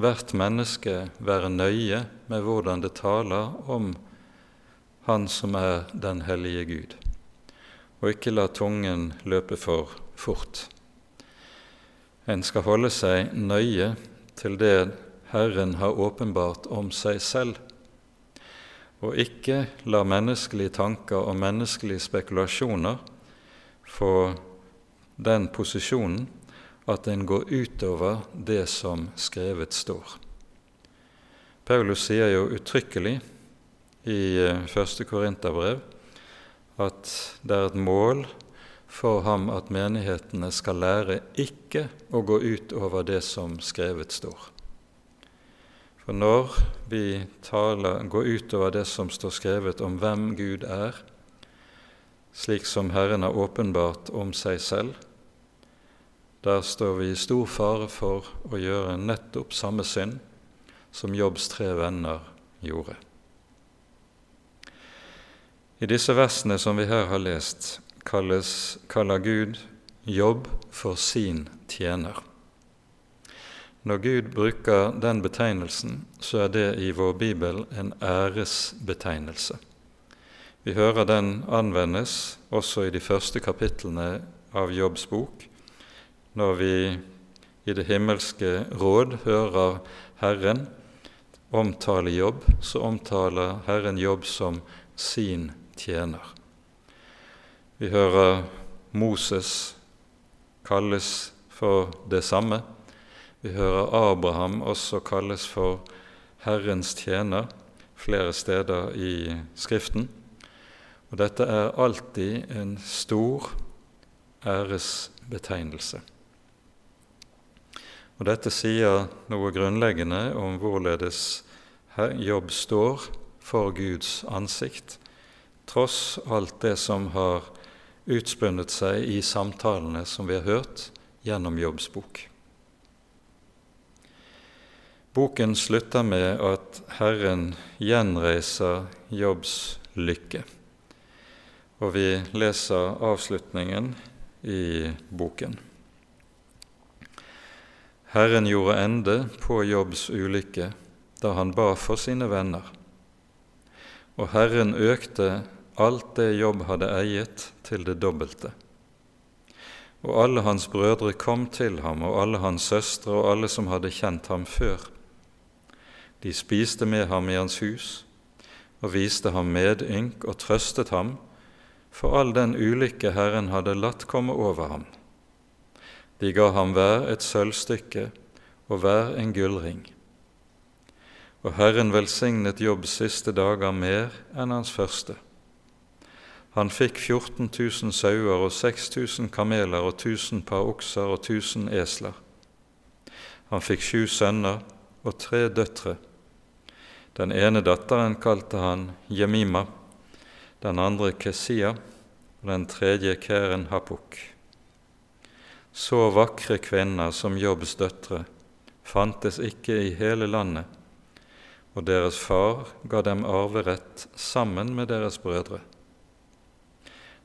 hvert 0.00 0.34
menneske 0.34 1.04
være 1.22 1.52
nøye 1.54 2.02
med 2.30 2.42
hvordan 2.46 2.82
det 2.82 2.96
taler 2.98 3.54
om 3.70 3.92
Han 5.10 5.24
som 5.28 5.56
er 5.58 5.88
den 5.90 6.20
hellige 6.22 6.64
Gud, 6.64 6.92
og 7.98 8.12
ikke 8.12 8.30
la 8.30 8.44
tungen 8.46 9.08
løpe 9.26 9.56
for 9.58 9.90
fort. 10.14 10.68
En 12.30 12.44
skal 12.46 12.62
holde 12.62 12.92
seg 12.94 13.32
nøye 13.34 13.88
til 14.38 14.54
det 14.60 14.92
Herren 15.32 15.72
har 15.80 15.98
åpenbart 15.98 16.68
om 16.70 16.92
seg 16.94 17.18
selv, 17.26 17.58
og 19.02 19.18
ikke 19.18 19.64
la 19.90 20.04
menneskelige 20.06 20.76
tanker 20.78 21.18
og 21.18 21.40
menneskelige 21.42 22.06
spekulasjoner 22.06 23.02
få 23.90 24.12
den 25.18 25.50
posisjonen 25.50 26.28
at 26.86 27.10
en 27.10 27.26
går 27.26 27.50
utover 27.50 28.22
det 28.34 28.62
som 28.70 29.08
skrevet 29.18 29.74
står. 29.74 30.20
Paulus 31.66 32.06
sier 32.06 32.30
jo 32.36 32.46
uttrykkelig 32.54 33.18
i 34.08 34.20
eh, 34.40 34.62
første 34.70 35.04
Korinterbrev 35.04 35.82
at 36.80 37.10
det 37.44 37.56
er 37.56 37.68
et 37.68 37.76
mål 37.76 38.24
for 38.90 39.22
ham 39.26 39.50
at 39.52 39.68
menighetene 39.72 40.48
skal 40.54 40.80
lære 40.80 41.20
ikke 41.38 41.86
å 42.10 42.22
gå 42.26 42.40
utover 42.40 43.04
det 43.06 43.20
som 43.26 43.58
skrevet 43.62 44.12
står. 44.14 44.48
For 46.00 46.16
når 46.16 46.56
vi 46.90 47.20
taler, 47.44 48.02
går 48.08 48.32
utover 48.40 48.72
det 48.74 48.86
som 48.88 49.12
står 49.12 49.34
skrevet 49.36 49.84
om 49.84 50.00
hvem 50.00 50.32
Gud 50.38 50.64
er, 50.64 50.96
slik 52.32 52.66
som 52.66 52.90
Herren 52.94 53.22
har 53.26 53.36
åpenbart 53.36 54.10
om 54.16 54.32
seg 54.34 54.58
selv, 54.64 54.96
der 56.40 56.64
står 56.64 56.96
vi 57.02 57.10
i 57.12 57.20
stor 57.20 57.44
fare 57.46 57.86
for 57.92 58.26
å 58.48 58.58
gjøre 58.58 58.96
nettopp 58.96 59.52
samme 59.52 59.84
synd 59.84 60.18
som 60.90 61.14
Jobbs 61.14 61.50
tre 61.52 61.68
venner 61.76 62.24
gjorde. 62.64 62.96
I 65.80 65.86
disse 65.88 66.12
versene 66.12 66.58
som 66.60 66.76
vi 66.76 66.84
her 66.84 67.06
har 67.08 67.22
lest, 67.24 67.78
kalles, 68.04 68.76
kaller 68.92 69.18
Gud 69.18 69.56
Jobb 70.04 70.48
for 70.68 70.98
sin 71.00 71.46
tjener. 71.72 72.18
Når 73.88 74.02
Gud 74.04 74.26
bruker 74.34 74.90
den 75.00 75.22
betegnelsen, 75.24 76.02
så 76.20 76.42
er 76.44 76.50
det 76.52 76.66
i 76.84 76.90
vår 76.92 77.14
bibel 77.16 77.62
en 77.72 77.94
æresbetegnelse. 77.96 79.56
Vi 80.68 80.74
hører 80.76 81.08
den 81.08 81.46
anvendes 81.48 82.36
også 82.52 82.84
i 82.84 82.92
de 82.92 83.00
første 83.00 83.40
kapitlene 83.40 84.20
av 84.52 84.74
Jobbs 84.76 85.06
bok, 85.08 85.46
når 86.36 86.52
vi 86.60 86.74
i 87.64 87.76
det 87.78 87.86
himmelske 87.88 88.66
råd 88.76 89.16
hører 89.24 89.80
Herren 90.20 90.66
omtale 91.56 92.12
Jobb, 92.12 92.44
så 92.60 92.84
omtaler 92.84 93.64
Herren 93.64 93.96
Jobb 93.96 94.28
som 94.28 94.60
sin 94.92 95.48
tjener. 95.48 95.59
Vi 97.78 97.88
hører 97.88 98.44
Moses 98.92 99.76
kalles 100.66 101.32
for 101.48 101.90
det 102.10 102.22
samme. 102.24 102.62
Vi 103.40 103.54
hører 103.54 104.12
Abraham 104.12 104.60
også 104.62 105.00
kalles 105.00 105.46
for 105.48 105.80
Herrens 106.44 106.94
tjener 106.94 107.48
flere 108.00 108.32
steder 108.32 108.94
i 108.96 109.36
Skriften. 109.54 110.08
Og 111.10 111.18
dette 111.18 111.44
er 111.44 111.74
alltid 111.80 112.50
en 112.54 112.78
stor 112.84 113.50
æresbetegnelse. 114.46 116.00
Og 118.20 118.26
Dette 118.28 118.52
sier 118.52 119.06
noe 119.32 119.50
grunnleggende 119.52 120.34
om 120.36 120.58
hvorledes 120.60 121.40
jobb 122.20 122.52
står 122.52 123.06
for 123.40 123.72
Guds 123.72 124.20
ansikt, 124.28 124.98
tross 125.70 126.18
alt 126.26 126.60
det 126.60 126.76
som 126.76 127.06
har 127.14 127.46
utspunnet 128.10 128.72
seg 128.74 129.04
i 129.06 129.20
samtalene 129.22 130.02
som 130.08 130.26
vi 130.26 130.40
har 130.40 130.48
hørt 130.48 130.88
gjennom 131.22 131.58
Jobbs 131.62 131.86
bok. 131.94 132.24
Boken 135.14 135.54
slutter 135.58 136.02
med 136.06 136.42
at 136.42 136.80
Herren 136.98 137.52
gjenreiser 137.78 138.88
Jobbs 139.14 139.78
lykke, 139.94 140.42
og 141.78 141.94
vi 141.94 142.06
leser 142.34 142.98
avslutningen 143.06 143.92
i 144.42 144.90
boken. 145.10 145.58
Herren 148.10 148.50
gjorde 148.50 148.78
ende 148.82 149.16
på 149.38 149.62
Jobbs 149.66 150.08
ulykke 150.10 150.72
da 151.22 151.34
han 151.38 151.54
ba 151.54 151.76
for 151.78 152.00
sine 152.00 152.26
venner. 152.30 152.64
Og 154.18 154.32
Herren 154.34 154.74
økte 154.74 155.44
alt 155.76 156.14
det 156.16 156.32
Jobb 156.38 156.64
hadde 156.66 156.88
eiet, 156.90 157.50
til 157.62 157.84
det 157.86 158.00
dobbelte. 158.02 158.50
Og 160.02 160.22
alle 160.24 160.42
hans 160.42 160.66
brødre 160.68 161.12
kom 161.12 161.46
til 161.46 161.80
ham, 161.84 162.02
og 162.02 162.22
alle 162.22 162.38
hans 162.38 162.70
søstre 162.72 163.12
og 163.12 163.30
alle 163.32 163.48
som 163.48 163.68
hadde 163.68 163.92
kjent 163.92 164.30
ham 164.32 164.46
før. 164.46 164.88
De 166.22 166.32
spiste 166.32 166.86
med 166.86 167.06
ham 167.06 167.28
i 167.28 167.36
hans 167.36 167.58
hus 167.60 168.04
og 168.80 168.94
viste 168.94 169.30
ham 169.32 169.52
medynk 169.52 170.24
og 170.24 170.38
trøstet 170.40 170.88
ham 170.88 171.18
for 171.90 172.16
all 172.16 172.32
den 172.36 172.54
ulykke 172.56 173.12
Herren 173.12 173.48
hadde 173.52 173.76
latt 173.76 174.06
komme 174.08 174.32
over 174.32 174.68
ham. 174.72 174.84
De 176.20 176.32
ga 176.32 176.50
ham 176.52 176.74
hver 176.76 177.08
et 177.08 177.24
sølvstykke 177.24 178.10
og 178.68 178.82
hver 178.84 179.16
en 179.20 179.32
gullring. 179.36 179.82
Og 181.42 181.56
Herren 181.56 181.92
velsignet 181.92 182.60
Jobbs 182.60 182.98
siste 183.00 183.32
dager 183.32 183.72
mer 183.72 184.12
enn 184.36 184.52
hans 184.52 184.72
første. 184.72 185.16
Han 186.56 186.70
fikk 186.70 186.98
14 186.98 187.46
000 187.46 187.92
sauer 187.94 188.42
og 188.42 188.50
6000 188.52 189.30
kameler 189.30 189.84
og 189.86 189.94
1000 189.94 190.42
par 190.48 190.66
okser 190.66 191.06
og 191.06 191.20
1000 191.22 191.70
esler. 191.70 192.16
Han 193.50 193.62
fikk 193.62 193.84
sju 193.86 194.06
sønner 194.10 194.58
og 195.06 195.14
tre 195.22 195.44
døtre. 195.48 195.94
Den 197.14 197.30
ene 197.34 197.62
datteren 197.62 198.16
kalte 198.22 198.58
han 198.58 198.90
Jemima, 199.08 199.64
den 200.62 200.78
andre 200.78 201.12
Kesia 201.12 201.72
og 201.74 202.50
den 202.50 202.66
tredje 202.70 203.14
Keren 203.22 203.68
Hapuk. 203.70 204.18
Så 205.72 206.08
vakre 206.10 206.58
kvinner 206.58 207.14
som 207.14 207.38
Jobbs 207.38 207.76
døtre 207.78 208.24
fantes 208.82 209.38
ikke 209.38 209.76
i 209.86 209.90
hele 209.94 210.26
landet, 210.26 210.66
og 211.78 211.86
deres 211.86 212.18
far 212.18 212.66
ga 212.90 213.04
dem 213.06 213.22
arverett 213.22 214.08
sammen 214.18 214.74
med 214.74 214.90
deres 214.90 215.18
brødre. 215.22 215.60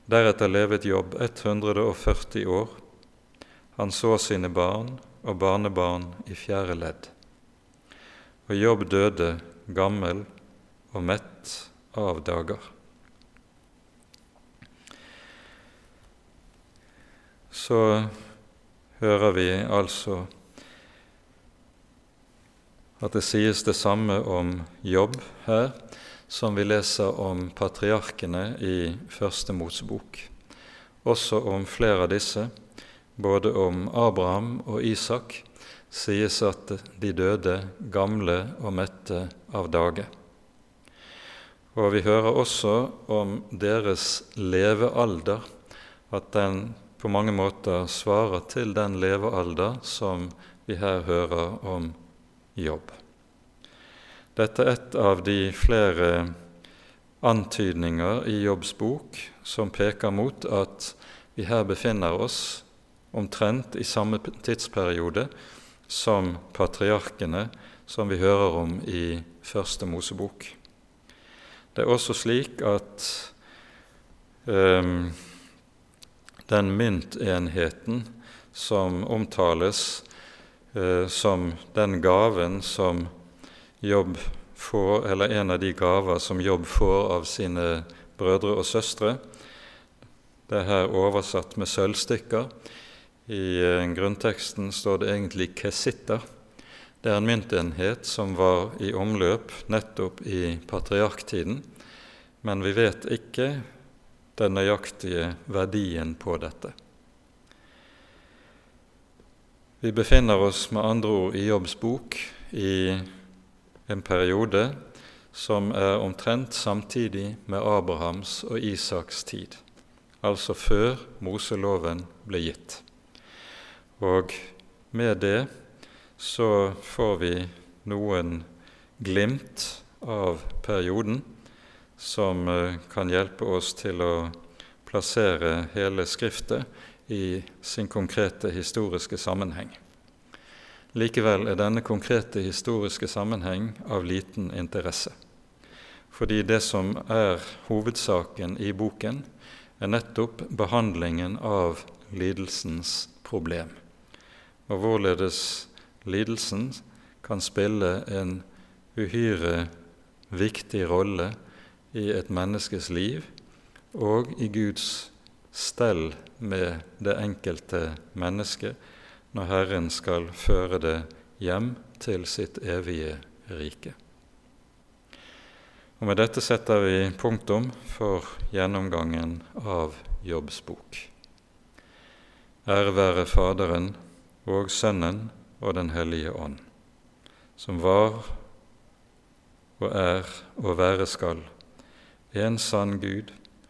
Deretter 0.05 0.47
levet 0.47 0.85
Jobb 0.85 1.15
140 1.19 2.45
år. 2.45 2.69
Han 3.75 3.91
så 3.91 4.17
sine 4.21 4.51
barn 4.53 4.99
og 5.25 5.39
barnebarn 5.41 6.11
i 6.29 6.37
fjerde 6.37 6.75
ledd. 6.77 7.07
Og 8.45 8.53
Jobb 8.53 8.85
døde 8.91 9.31
gammel 9.65 10.21
og 10.93 11.01
mett 11.09 11.55
av 11.97 12.21
dager. 12.21 12.61
Så 17.49 17.81
hører 19.01 19.33
vi 19.33 19.49
altså 19.57 20.27
at 23.05 23.13
det 23.13 23.21
sies 23.21 23.61
det 23.63 23.75
samme 23.77 24.17
om 24.25 24.57
jobb 24.81 25.19
her 25.45 25.69
som 26.27 26.55
vi 26.57 26.63
leser 26.65 27.19
om 27.21 27.49
patriarkene 27.53 28.55
i 28.57 28.77
Første 29.13 29.53
Mosebok. 29.53 30.17
Også 31.05 31.37
om 31.37 31.67
flere 31.69 32.07
av 32.07 32.09
disse, 32.09 32.47
både 33.15 33.51
om 33.53 33.85
Abraham 33.93 34.57
og 34.65 34.81
Isak, 34.83 35.43
sies 35.93 36.41
at 36.43 36.73
de 36.99 37.11
døde 37.13 37.59
gamle 37.93 38.39
og 38.59 38.73
mette 38.81 39.27
av 39.53 39.69
dage. 39.71 40.07
Og 41.75 41.91
vi 41.93 42.01
hører 42.07 42.39
også 42.41 42.75
om 43.11 43.37
deres 43.51 44.23
levealder, 44.35 45.45
at 46.09 46.31
den 46.33 46.73
på 46.97 47.11
mange 47.11 47.35
måter 47.35 47.85
svarer 47.91 48.47
til 48.49 48.73
den 48.73 48.97
levealder 49.03 49.77
som 49.85 50.31
vi 50.65 50.79
her 50.81 51.03
hører 51.05 51.59
om 51.61 51.91
jobb. 52.55 52.91
Dette 54.35 54.63
er 54.63 54.73
et 54.75 54.95
av 54.99 55.23
de 55.23 55.51
flere 55.55 56.09
antydninger 57.25 58.27
i 58.27 58.41
Jobbs 58.43 58.73
bok 58.77 59.19
som 59.43 59.71
peker 59.73 60.11
mot 60.11 60.45
at 60.45 60.91
vi 61.35 61.47
her 61.47 61.63
befinner 61.67 62.19
oss 62.21 62.63
omtrent 63.15 63.77
i 63.79 63.83
samme 63.87 64.19
tidsperiode 64.43 65.27
som 65.87 66.35
patriarkene 66.53 67.47
som 67.85 68.09
vi 68.09 68.19
hører 68.19 68.59
om 68.63 68.79
i 68.87 69.21
Første 69.45 69.85
Mosebok. 69.85 70.47
Det 71.75 71.83
er 71.83 71.91
også 71.91 72.15
slik 72.17 72.63
at 72.65 73.05
um, 74.47 75.11
den 76.49 76.71
myntenheten 76.77 78.05
som 78.55 79.03
omtales 79.11 80.04
som 81.07 81.53
den 81.73 82.01
gaven 82.03 82.57
som 82.61 83.05
Jobb 83.79 84.17
får, 84.55 85.07
eller 85.07 85.29
en 85.29 85.51
av 85.51 85.59
de 85.59 85.71
gaver 85.73 86.19
som 86.19 86.41
Jobb 86.41 86.65
får 86.65 87.11
av 87.15 87.23
sine 87.29 87.67
brødre 88.17 88.55
og 88.59 88.65
søstre. 88.67 89.15
Det 90.45 90.59
er 90.61 90.67
her 90.69 90.91
oversatt 90.93 91.55
med 91.57 91.69
sølvstykker. 91.69 92.49
I 93.33 93.45
eh, 93.57 93.85
grunnteksten 93.97 94.69
står 94.69 95.01
det 95.01 95.07
egentlig 95.09 95.47
kesitter. 95.57 96.21
Det 97.01 97.09
er 97.09 97.17
en 97.17 97.29
myntenhet 97.29 98.05
som 98.05 98.35
var 98.37 98.75
i 98.81 98.91
omløp 98.93 99.53
nettopp 99.73 100.21
i 100.25 100.57
patriarktiden, 100.69 101.63
men 102.45 102.65
vi 102.65 102.73
vet 102.77 103.07
ikke 103.09 103.49
den 104.37 104.57
nøyaktige 104.57 105.31
verdien 105.49 106.13
på 106.21 106.37
dette. 106.41 106.73
Vi 109.85 109.91
befinner 109.91 110.37
oss 110.37 110.71
med 110.71 110.85
andre 110.85 111.09
ord 111.09 111.35
i 111.35 111.43
Jobbs 111.45 111.75
bok 111.79 112.15
i 112.49 112.97
en 113.85 113.99
periode 114.01 114.71
som 115.29 115.67
er 115.77 115.99
omtrent 116.01 116.57
samtidig 116.57 117.35
med 117.45 117.61
Abrahams 117.61 118.39
og 118.49 118.57
Isaks 118.65 119.21
tid, 119.29 119.59
altså 120.25 120.55
før 120.57 121.03
Moseloven 121.21 122.01
ble 122.25 122.41
gitt. 122.47 122.79
Og 124.01 124.33
med 124.89 125.21
det 125.21 125.45
så 126.17 126.73
får 126.81 127.13
vi 127.21 127.31
noen 127.85 128.39
glimt 128.97 129.67
av 130.01 130.41
perioden 130.65 131.21
som 131.93 132.47
eh, 132.49 132.81
kan 132.89 133.13
hjelpe 133.13 133.53
oss 133.59 133.75
til 133.77 134.01
å 134.01 134.13
plassere 134.89 135.67
hele 135.77 136.09
Skriftet 136.09 136.65
i 137.07 137.43
sin 137.61 137.87
konkrete 137.87 138.49
historiske 138.49 139.17
sammenheng. 139.17 139.69
Likevel 140.95 141.49
er 141.51 141.57
denne 141.59 141.83
konkrete 141.83 142.39
historiske 142.39 143.07
sammenheng 143.11 143.73
av 143.91 144.05
liten 144.07 144.51
interesse. 144.55 145.11
Fordi 146.09 146.41
det 146.47 146.61
som 146.63 146.93
er 147.11 147.43
hovedsaken 147.67 148.55
i 148.63 148.71
boken, 148.71 149.25
er 149.83 149.91
nettopp 149.91 150.45
behandlingen 150.55 151.35
av 151.43 151.83
lidelsens 152.15 153.09
problem, 153.27 153.73
og 154.71 154.79
hvorledes 154.79 155.39
lidelsen 156.07 156.69
kan 157.25 157.43
spille 157.43 158.05
en 158.07 158.37
uhyre 158.95 159.67
viktig 160.31 160.85
rolle 160.87 161.33
i 161.91 162.07
et 162.15 162.31
menneskes 162.31 162.87
liv 162.93 163.25
og 163.93 164.31
i 164.39 164.47
Guds 164.47 165.11
stell 165.55 166.09
med 166.37 166.83
det 166.99 167.15
enkelte 167.15 167.95
mennesket 168.13 168.75
når 169.35 169.47
Herren 169.51 169.87
skal 169.91 170.27
føre 170.35 170.79
det 170.83 170.97
hjem 171.39 171.75
til 172.03 172.25
sitt 172.27 172.59
evige 172.59 173.15
rike. 173.47 173.93
Og 175.99 176.09
Med 176.09 176.19
dette 176.19 176.43
setter 176.43 176.83
vi 176.83 176.97
punktum 177.15 177.69
for 177.87 178.27
gjennomgangen 178.51 179.37
av 179.55 179.95
Jobbs 180.27 180.59
bok. 180.67 180.99
Ære 182.67 182.91
være 182.97 183.25
Faderen 183.29 183.93
og 184.49 184.71
Sønnen 184.73 185.29
og 185.61 185.77
Den 185.77 185.93
hellige 185.95 186.33
ånd, 186.35 186.59
som 187.55 187.79
var 187.79 188.25
og 189.79 189.87
er 189.91 190.27
og 190.59 190.75
være 190.79 191.07
skal, 191.07 191.39
en 192.35 192.59
sann 192.59 192.97
Gud, 192.99 193.31